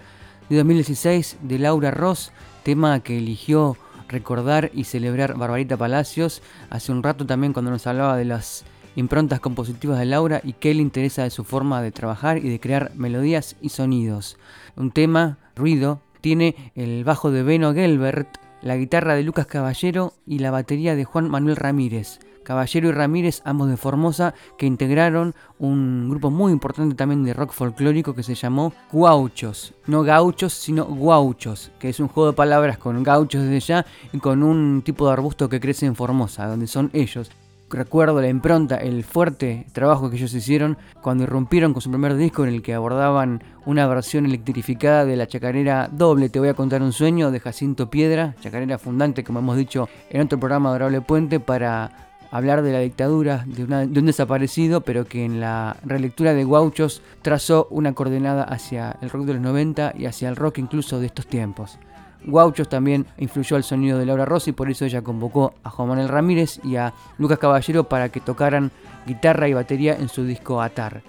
[0.50, 2.34] de 2016 de Laura Ross,
[2.64, 3.78] tema que eligió
[4.10, 8.66] recordar y celebrar Barbarita Palacios hace un rato también cuando nos hablaba de las
[8.98, 12.60] improntas compositivas de Laura y qué le interesa de su forma de trabajar y de
[12.60, 14.38] crear melodías y sonidos.
[14.76, 18.28] Un tema, Ruido, tiene el bajo de Beno Gelbert,
[18.62, 22.20] la guitarra de Lucas Caballero y la batería de Juan Manuel Ramírez.
[22.44, 27.54] Caballero y Ramírez, ambos de Formosa, que integraron un grupo muy importante también de rock
[27.54, 29.74] folclórico que se llamó Guauchos.
[29.86, 34.20] No gauchos, sino guauchos, que es un juego de palabras con gauchos desde ya y
[34.20, 37.32] con un tipo de arbusto que crece en Formosa, donde son ellos
[37.70, 42.44] recuerdo la impronta, el fuerte trabajo que ellos hicieron cuando irrumpieron con su primer disco
[42.44, 46.82] en el que abordaban una versión electrificada de la chacarera doble Te voy a contar
[46.82, 51.40] un sueño de Jacinto Piedra, chacarera fundante como hemos dicho en otro programa Adorable Puente
[51.40, 56.44] para hablar de la dictadura de, de, un desaparecido, pero que en la relectura de
[56.44, 61.00] Guauchos trazó una coordenada hacia el rock de los 90 y hacia el rock incluso
[61.00, 61.80] de estos tiempos.
[62.26, 66.10] Guauchos también influyó al sonido de Laura Rossi, por eso ella convocó a Juan Manuel
[66.10, 68.72] Ramírez y a Lucas Caballero para que tocaran
[69.06, 71.02] guitarra y batería en su disco Atar.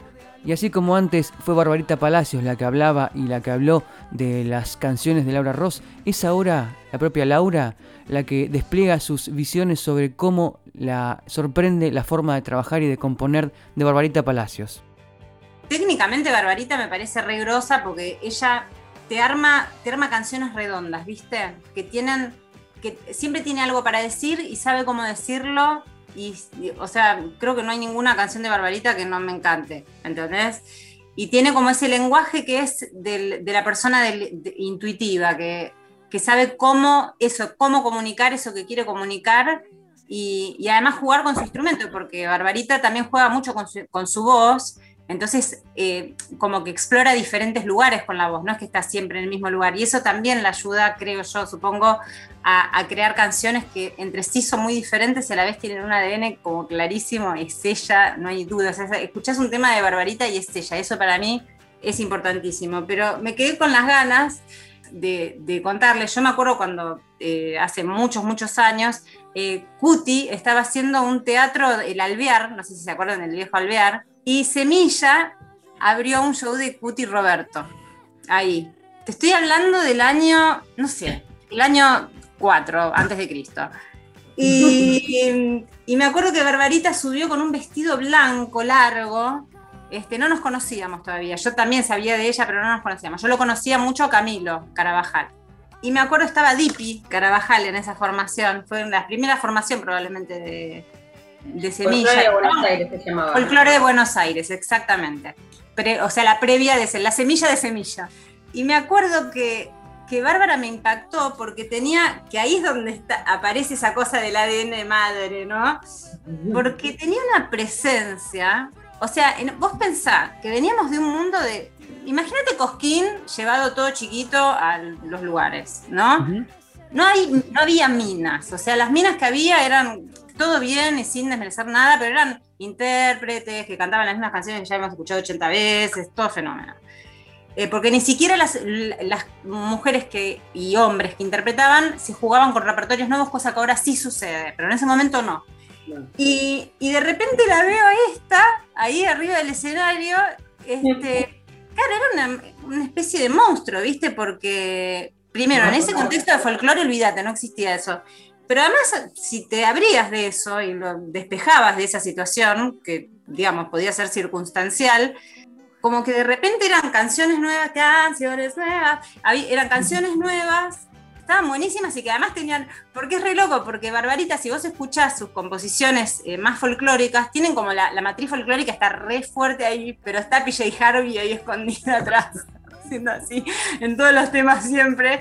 [0.45, 4.45] Y así como antes fue Barbarita Palacios la que hablaba y la que habló de
[4.45, 9.81] las canciones de Laura Ross, es ahora la propia Laura la que despliega sus visiones
[9.81, 14.83] sobre cómo la sorprende la forma de trabajar y de componer de Barbarita Palacios.
[15.69, 18.69] Técnicamente Barbarita me parece re grosa porque ella
[19.09, 21.55] te arma, te arma canciones redondas, ¿viste?
[21.75, 22.35] Que tienen,
[22.83, 25.83] que siempre tiene algo para decir y sabe cómo decirlo.
[26.15, 26.35] Y,
[26.79, 30.63] o sea, creo que no hay ninguna canción de Barbarita que no me encante, ¿entendés?
[31.15, 34.05] Y tiene como ese lenguaje que es de la persona
[34.57, 35.73] intuitiva, que,
[36.11, 39.65] que sabe cómo eso, cómo comunicar eso que quiere comunicar
[40.09, 44.23] y, además jugar con su instrumento, porque Barbarita también juega mucho con su, con su
[44.23, 44.79] voz,
[45.09, 49.19] entonces eh, como que explora diferentes lugares con la voz, no es que está siempre
[49.19, 51.99] en el mismo lugar, y eso también la ayuda, creo yo, supongo,
[52.45, 55.93] a, crear canciones que entre sí son muy diferentes y a la vez tienen un
[55.93, 60.55] ADN como clarísimo, es ella, no hay dudas, escuchás un tema de Barbarita y es
[60.55, 61.43] ella, eso para mí
[61.83, 64.43] es importantísimo, pero me quedé con las ganas
[64.91, 66.15] de, contarles.
[66.15, 69.03] Yo me acuerdo cuando eh, hace muchos, muchos años,
[69.35, 73.57] eh, Cuti estaba haciendo un teatro, el Alvear, no sé si se acuerdan del viejo
[73.57, 75.37] Alvear, y Semilla
[75.81, 77.67] abrió un show de Cuti Roberto.
[78.29, 78.73] Ahí.
[79.05, 83.71] Te estoy hablando del año, no sé, el año 4 antes de Cristo.
[84.37, 89.49] Y, y, me acuerdo que Barbarita subió con un vestido blanco largo
[89.91, 91.37] este, no nos conocíamos todavía.
[91.37, 93.23] Yo también sabía de ella, pero no nos conocíamos.
[93.23, 95.29] Yo lo conocía mucho Camilo Carabajal.
[95.81, 98.65] Y me acuerdo estaba Dipi Carabajal en esa formación.
[98.67, 100.85] Fue la primera formación probablemente de,
[101.45, 102.11] de Semilla.
[102.11, 103.33] Folclore de Buenos Aires se llamaba.
[103.33, 105.35] Folclore de Buenos Aires, exactamente.
[106.03, 108.09] o sea, la previa de la semilla de semilla.
[108.53, 109.71] Y me acuerdo que,
[110.09, 114.87] que Bárbara me impactó porque tenía, que ahí es donde aparece esa cosa del ADN
[114.89, 115.81] madre, ¿no?
[116.53, 118.71] Porque tenía una presencia
[119.01, 121.71] o sea, vos pensás que veníamos de un mundo de.
[122.05, 123.05] Imagínate Cosquín
[123.37, 126.27] llevado todo chiquito a los lugares, ¿no?
[126.91, 128.53] no, hay, no había minas.
[128.53, 132.43] O sea, las minas que había eran todo bien y sin desmerecer nada, pero eran
[132.57, 136.75] intérpretes que cantaban las mismas canciones que ya hemos escuchado 80 veces, todo fenómeno.
[137.57, 142.63] Eh, porque ni siquiera las, las, mujeres que, y hombres que interpretaban se jugaban con
[142.63, 145.45] repertorios nuevos, cosa que ahora sí sucede, pero en ese momento no.
[146.17, 150.17] Y, de repente la veo esta, ahí arriba del escenario,
[150.67, 151.43] este,
[151.75, 154.11] claro, era una, especie de monstruo, ¿viste?
[154.11, 158.03] Porque, primero, en ese contexto de folclore, olvídate, no existía eso.
[158.49, 163.69] Pero además, si te abrías de eso y lo despejabas de esa situación, que digamos
[163.69, 165.15] podía ser circunstancial,
[165.81, 169.07] como que de repente eran canciones nuevas, canciones nuevas,
[169.49, 170.89] eran canciones nuevas
[171.29, 175.19] estaban buenísimas y que además tenían, porque es re loco, porque Barbarita, si vos escuchás
[175.19, 180.19] sus composiciones eh, más folclóricas, tienen como la, matriz folclórica está re fuerte ahí, pero
[180.19, 182.29] está PJ Harvey ahí escondida atrás,
[182.83, 183.45] haciendo así,
[183.81, 185.21] en todos los temas siempre.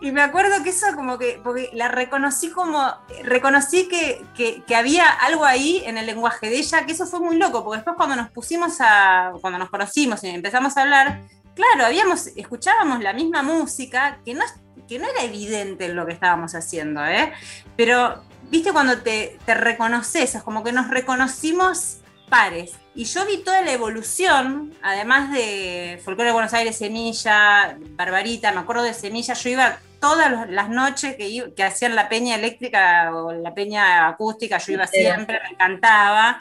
[0.00, 2.82] Y me acuerdo que eso como que, porque la reconocí como,
[3.24, 4.24] reconocí que,
[4.66, 7.78] que, había algo ahí en el lenguaje de ella, que eso fue muy loco, porque
[7.78, 11.22] después cuando nos pusimos a, cuando nos conocimos y empezamos a hablar,
[11.54, 14.44] claro, habíamos, escuchábamos la misma música, que no
[14.86, 17.32] que no era evidente lo que estábamos haciendo, ¿eh?
[17.76, 21.98] Pero, viste, cuando te, te reconoces, es como que nos reconocimos
[22.28, 22.74] pares.
[22.94, 28.60] Y yo vi toda la evolución, además de Folclore de Buenos Aires, Semilla, Barbarita, me
[28.60, 33.10] acuerdo de Semilla, yo iba todas las noches que, iba- que hacían la peña eléctrica
[33.14, 36.40] o la peña acústica, yo iba siempre, me encantaba.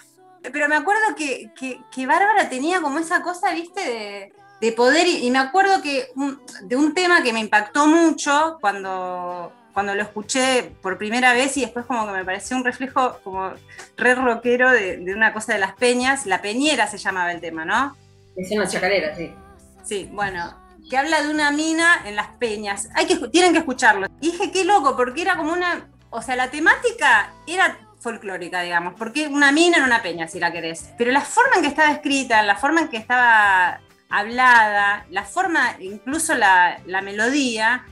[0.53, 5.07] Pero me acuerdo que, que, que Bárbara tenía como esa cosa, viste, de, de poder,
[5.07, 9.93] y, y me acuerdo que un- de un tema que me impactó mucho cuando, cuando
[9.93, 13.51] lo escuché por primera vez y después como que me pareció un reflejo como
[13.97, 17.65] re rockero de, de una cosa de las peñas, La Peñera se llamaba el tema,
[17.65, 17.93] ¿no?
[18.37, 19.33] Es una chacarera, sí.
[19.83, 20.55] Sí, bueno,
[20.89, 22.87] que habla de una mina en las peñas.
[22.95, 24.07] Hay que, tienen que escucharlo.
[24.21, 25.89] Y dije, qué loco, porque era como una.
[26.09, 30.53] O sea, la temática era folclórica, digamos, porque una mina en una peña, si la
[30.53, 30.93] querés.
[30.97, 35.75] Pero la forma en que estaba escrita, la forma en que estaba hablada, la forma,
[35.79, 37.83] incluso la, la melodía,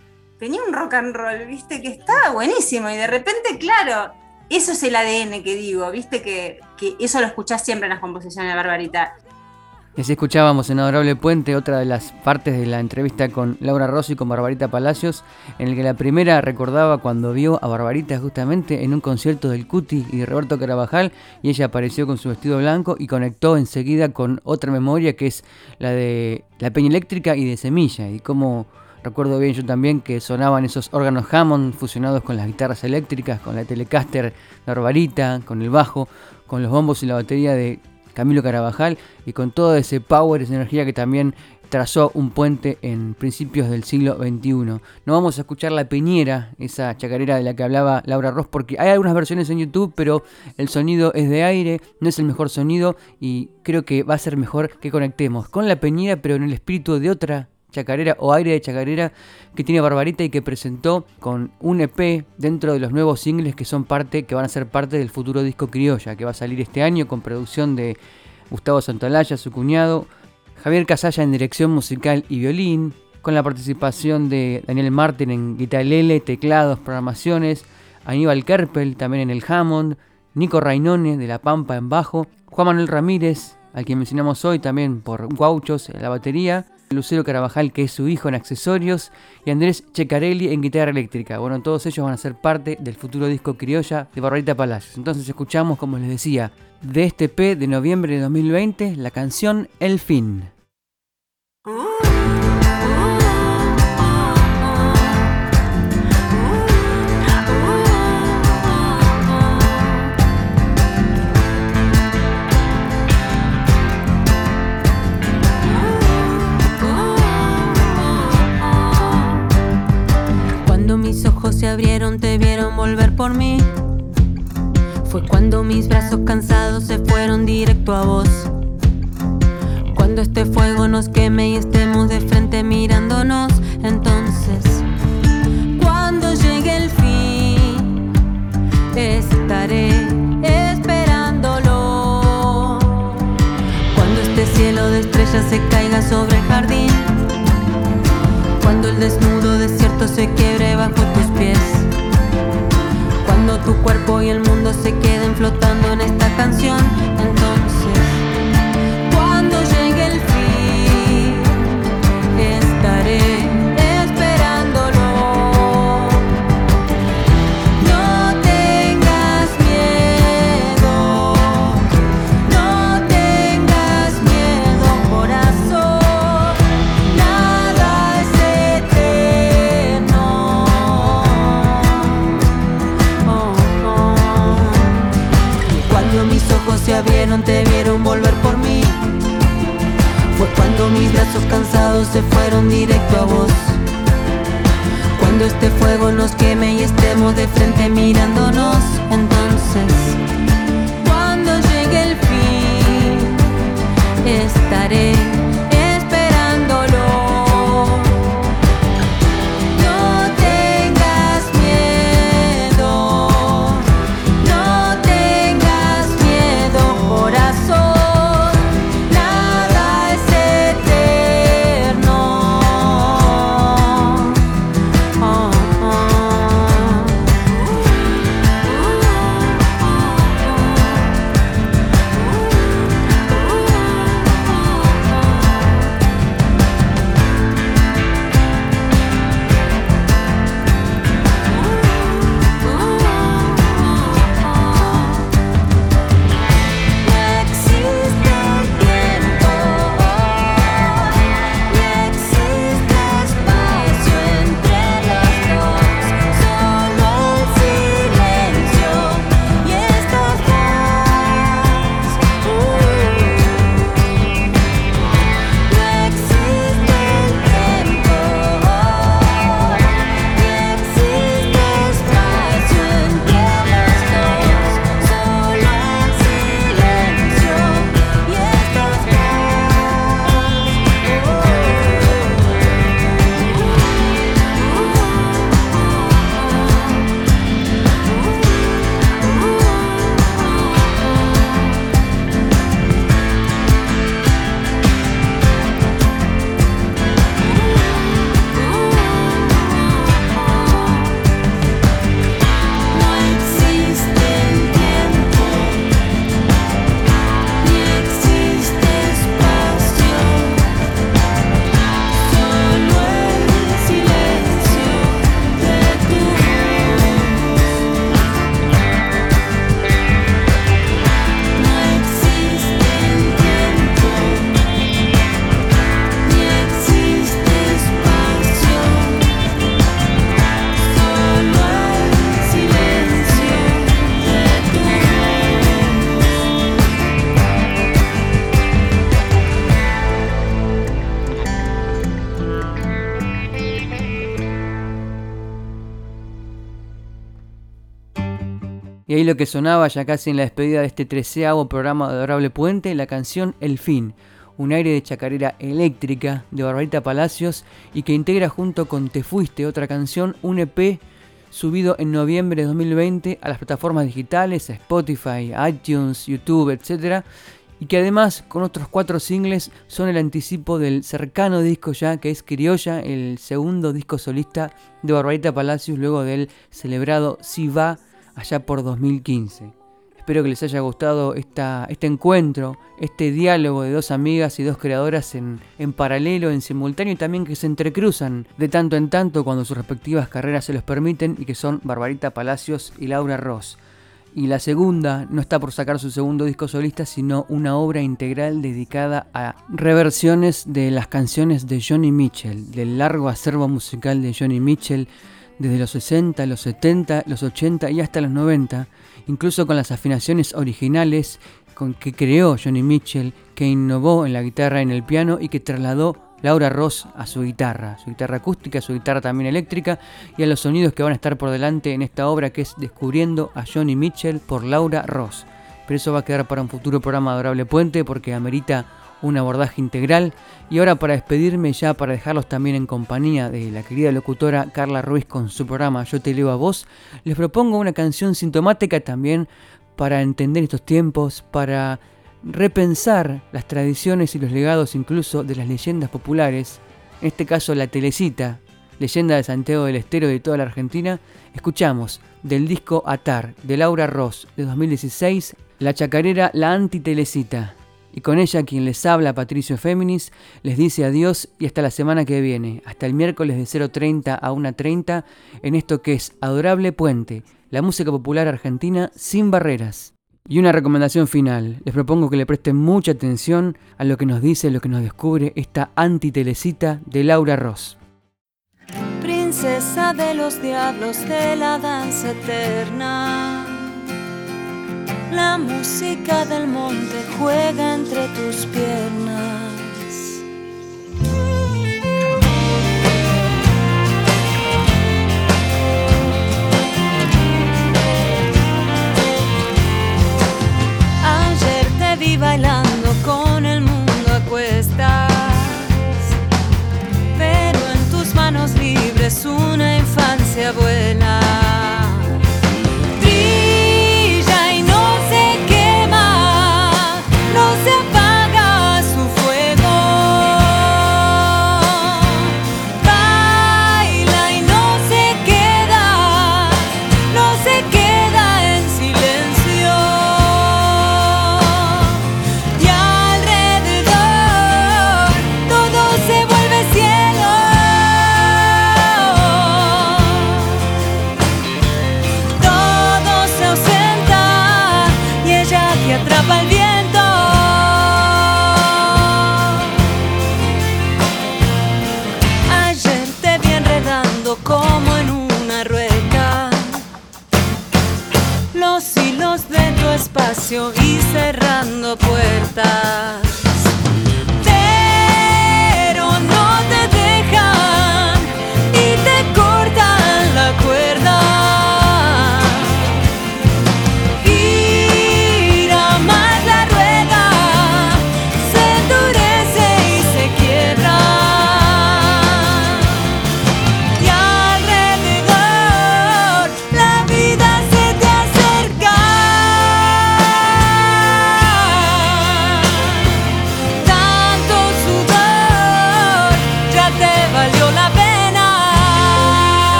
[0.43, 2.89] tenía un rock and roll, viste, que estaba buenísimo.
[2.89, 4.13] Y de repente, claro,
[4.49, 6.59] eso es el ADN que digo, viste, que,
[6.99, 9.13] eso lo escuchás siempre en las composiciones de Barbarita.
[9.95, 13.87] Y así escuchábamos en Adorable Puente otra de las partes de la entrevista con Laura
[13.87, 15.23] Rossi y con Barbarita Palacios,
[15.59, 19.65] en el que la primera recordaba cuando vio a Barbarita justamente en un concierto del
[19.65, 24.09] Cuti y de Roberto Carabajal, y ella apareció con su vestido blanco y conectó enseguida
[24.09, 25.45] con otra memoria que es
[25.79, 28.65] la de la Peña Eléctrica y de Semilla, y como
[29.03, 33.55] recuerdo bien yo también que sonaban esos órganos Hammond fusionados con las guitarras eléctricas, con
[33.55, 34.33] la Telecaster
[34.65, 36.07] Barbarita, con el bajo,
[36.47, 37.79] con los bombos y la batería de
[38.13, 41.35] Camilo Carabajal y con todo ese power, esa energía que también
[41.69, 44.53] trazó un puente en principios del siglo XXI.
[44.53, 48.75] No vamos a escuchar la peñera, esa chacarera de la que hablaba Laura Ross, porque
[48.77, 50.23] hay algunas versiones en YouTube, pero
[50.57, 54.19] el sonido es de aire, no es el mejor sonido y creo que va a
[54.19, 58.31] ser mejor que conectemos con la peñera, pero en el espíritu de otra chacarera o
[58.31, 59.11] aire de chacarera
[59.53, 63.65] que tiene Barbarita y que presentó con un EP dentro de los nuevos singles que
[63.65, 66.61] son parte, que van a ser parte del futuro disco Criolla, que va a salir
[66.61, 67.97] este año con producción de
[68.49, 70.07] Gustavo Santolaya, su cuñado,
[70.63, 76.19] Javier Casalla en dirección musical y violín, con la participación de Daniel Martin en guitarra,
[76.23, 77.65] teclados, programaciones,
[78.05, 79.97] Aníbal Kerpel también en el Hammond,
[80.35, 85.01] Nico Rainone de La Pampa en bajo, Juan Manuel Ramírez, al que mencionamos hoy también
[85.01, 89.11] por Guauchos en la batería, Lucero Carabajal, que es su hijo en accesorios,
[89.45, 91.39] y Andrés Checarelli en guitarra eléctrica.
[91.39, 94.97] Bueno, todos ellos van a ser parte del futuro disco Criolla de Barbarita Palacios.
[94.97, 99.99] Entonces escuchamos, como les decía, de este P de noviembre de 2020, la canción El
[99.99, 100.43] Fin.
[121.51, 123.57] Se abrieron, te vieron volver por mí.
[125.09, 128.29] Fue cuando mis brazos cansados se fueron directo a vos.
[129.95, 133.51] Cuando este fuego nos queme y estemos de frente mirándonos,
[133.83, 134.63] entonces,
[135.81, 138.13] cuando llegue el fin,
[138.95, 139.89] estaré
[140.43, 142.79] esperándolo.
[143.95, 146.89] Cuando este cielo de estrellas se caiga sobre el jardín.
[148.61, 151.22] Cuando el desnudo desierto se quiebre bajo tus
[153.25, 156.77] Cuando tu cuerpo y el mundo se queden flotando en esta canción.
[349.23, 352.95] Lo que sonaba ya casi en la despedida de este treceavo programa de Adorable Puente,
[352.95, 354.13] la canción El Fin,
[354.57, 357.63] un aire de chacarera eléctrica de Barbarita Palacios
[357.93, 360.99] y que integra junto con Te Fuiste, otra canción, un EP
[361.49, 367.23] subido en noviembre de 2020 a las plataformas digitales, Spotify, iTunes, YouTube, etc.
[367.79, 372.31] Y que además con otros cuatro singles son el anticipo del cercano disco ya que
[372.31, 377.99] es Criolla, el segundo disco solista de Barbarita Palacios luego del celebrado Si Va
[378.35, 379.71] allá por 2015.
[380.17, 384.77] Espero que les haya gustado esta, este encuentro, este diálogo de dos amigas y dos
[384.77, 389.43] creadoras en, en, paralelo, en simultáneo y también que se entrecruzan de tanto en tanto
[389.43, 393.77] cuando sus respectivas carreras se los permiten y que son Barbarita Palacios y Laura Ross.
[394.35, 398.61] Y la segunda no está por sacar su segundo disco solista, sino una obra integral
[398.61, 404.59] dedicada a reversiones de las canciones de Johnny Mitchell, del largo acervo musical de Johnny
[404.59, 405.07] Mitchell
[405.59, 408.87] desde los 60, los 70, los 80 y hasta los 90,
[409.27, 411.39] incluso con las afinaciones originales
[411.73, 415.49] con que creó Johnny Mitchell, que innovó en la guitarra y en el piano y
[415.49, 419.99] que trasladó Laura Ross a su guitarra, su guitarra acústica, su guitarra también eléctrica
[420.37, 422.75] y a los sonidos que van a estar por delante en esta obra que es
[422.77, 425.45] Descubriendo a Johnny Mitchell por Laura Ross.
[425.87, 428.85] Pero eso va a quedar para un futuro programa Adorable Puente porque amerita
[429.23, 430.33] un abordaje integral.
[430.69, 435.01] Y ahora para despedirme ya, para dejarlos también en compañía de la querida locutora Carla
[435.01, 436.85] Ruiz con su programa Yo te leo a vos,
[437.23, 439.47] les propongo una canción sintomática también
[439.95, 441.99] para entender estos tiempos, para
[442.43, 446.79] repensar las tradiciones y los legados incluso de las leyendas populares,
[447.21, 448.59] en este caso la Telecita,
[448.99, 451.19] leyenda de Santiago del Estero de toda la Argentina,
[451.53, 457.75] escuchamos del disco Atar de Laura Ross de 2016, la chacarera La Antitelecita.
[458.13, 462.25] Y con ella quien les habla, Patricio Féminis, les dice adiós y hasta la semana
[462.25, 465.23] que viene, hasta el miércoles de 0.30 a 1.30,
[465.63, 467.41] en esto que es Adorable Puente,
[467.71, 470.13] la música popular argentina sin barreras.
[470.47, 474.41] Y una recomendación final, les propongo que le presten mucha atención a lo que nos
[474.41, 477.97] dice, lo que nos descubre esta antitelecita de Laura Ross.
[479.21, 483.72] Princesa de los diablos de la danza eterna
[485.31, 489.41] la música del monte juega entre tus piernas.
[501.23, 502.82] Ayer te vi bailar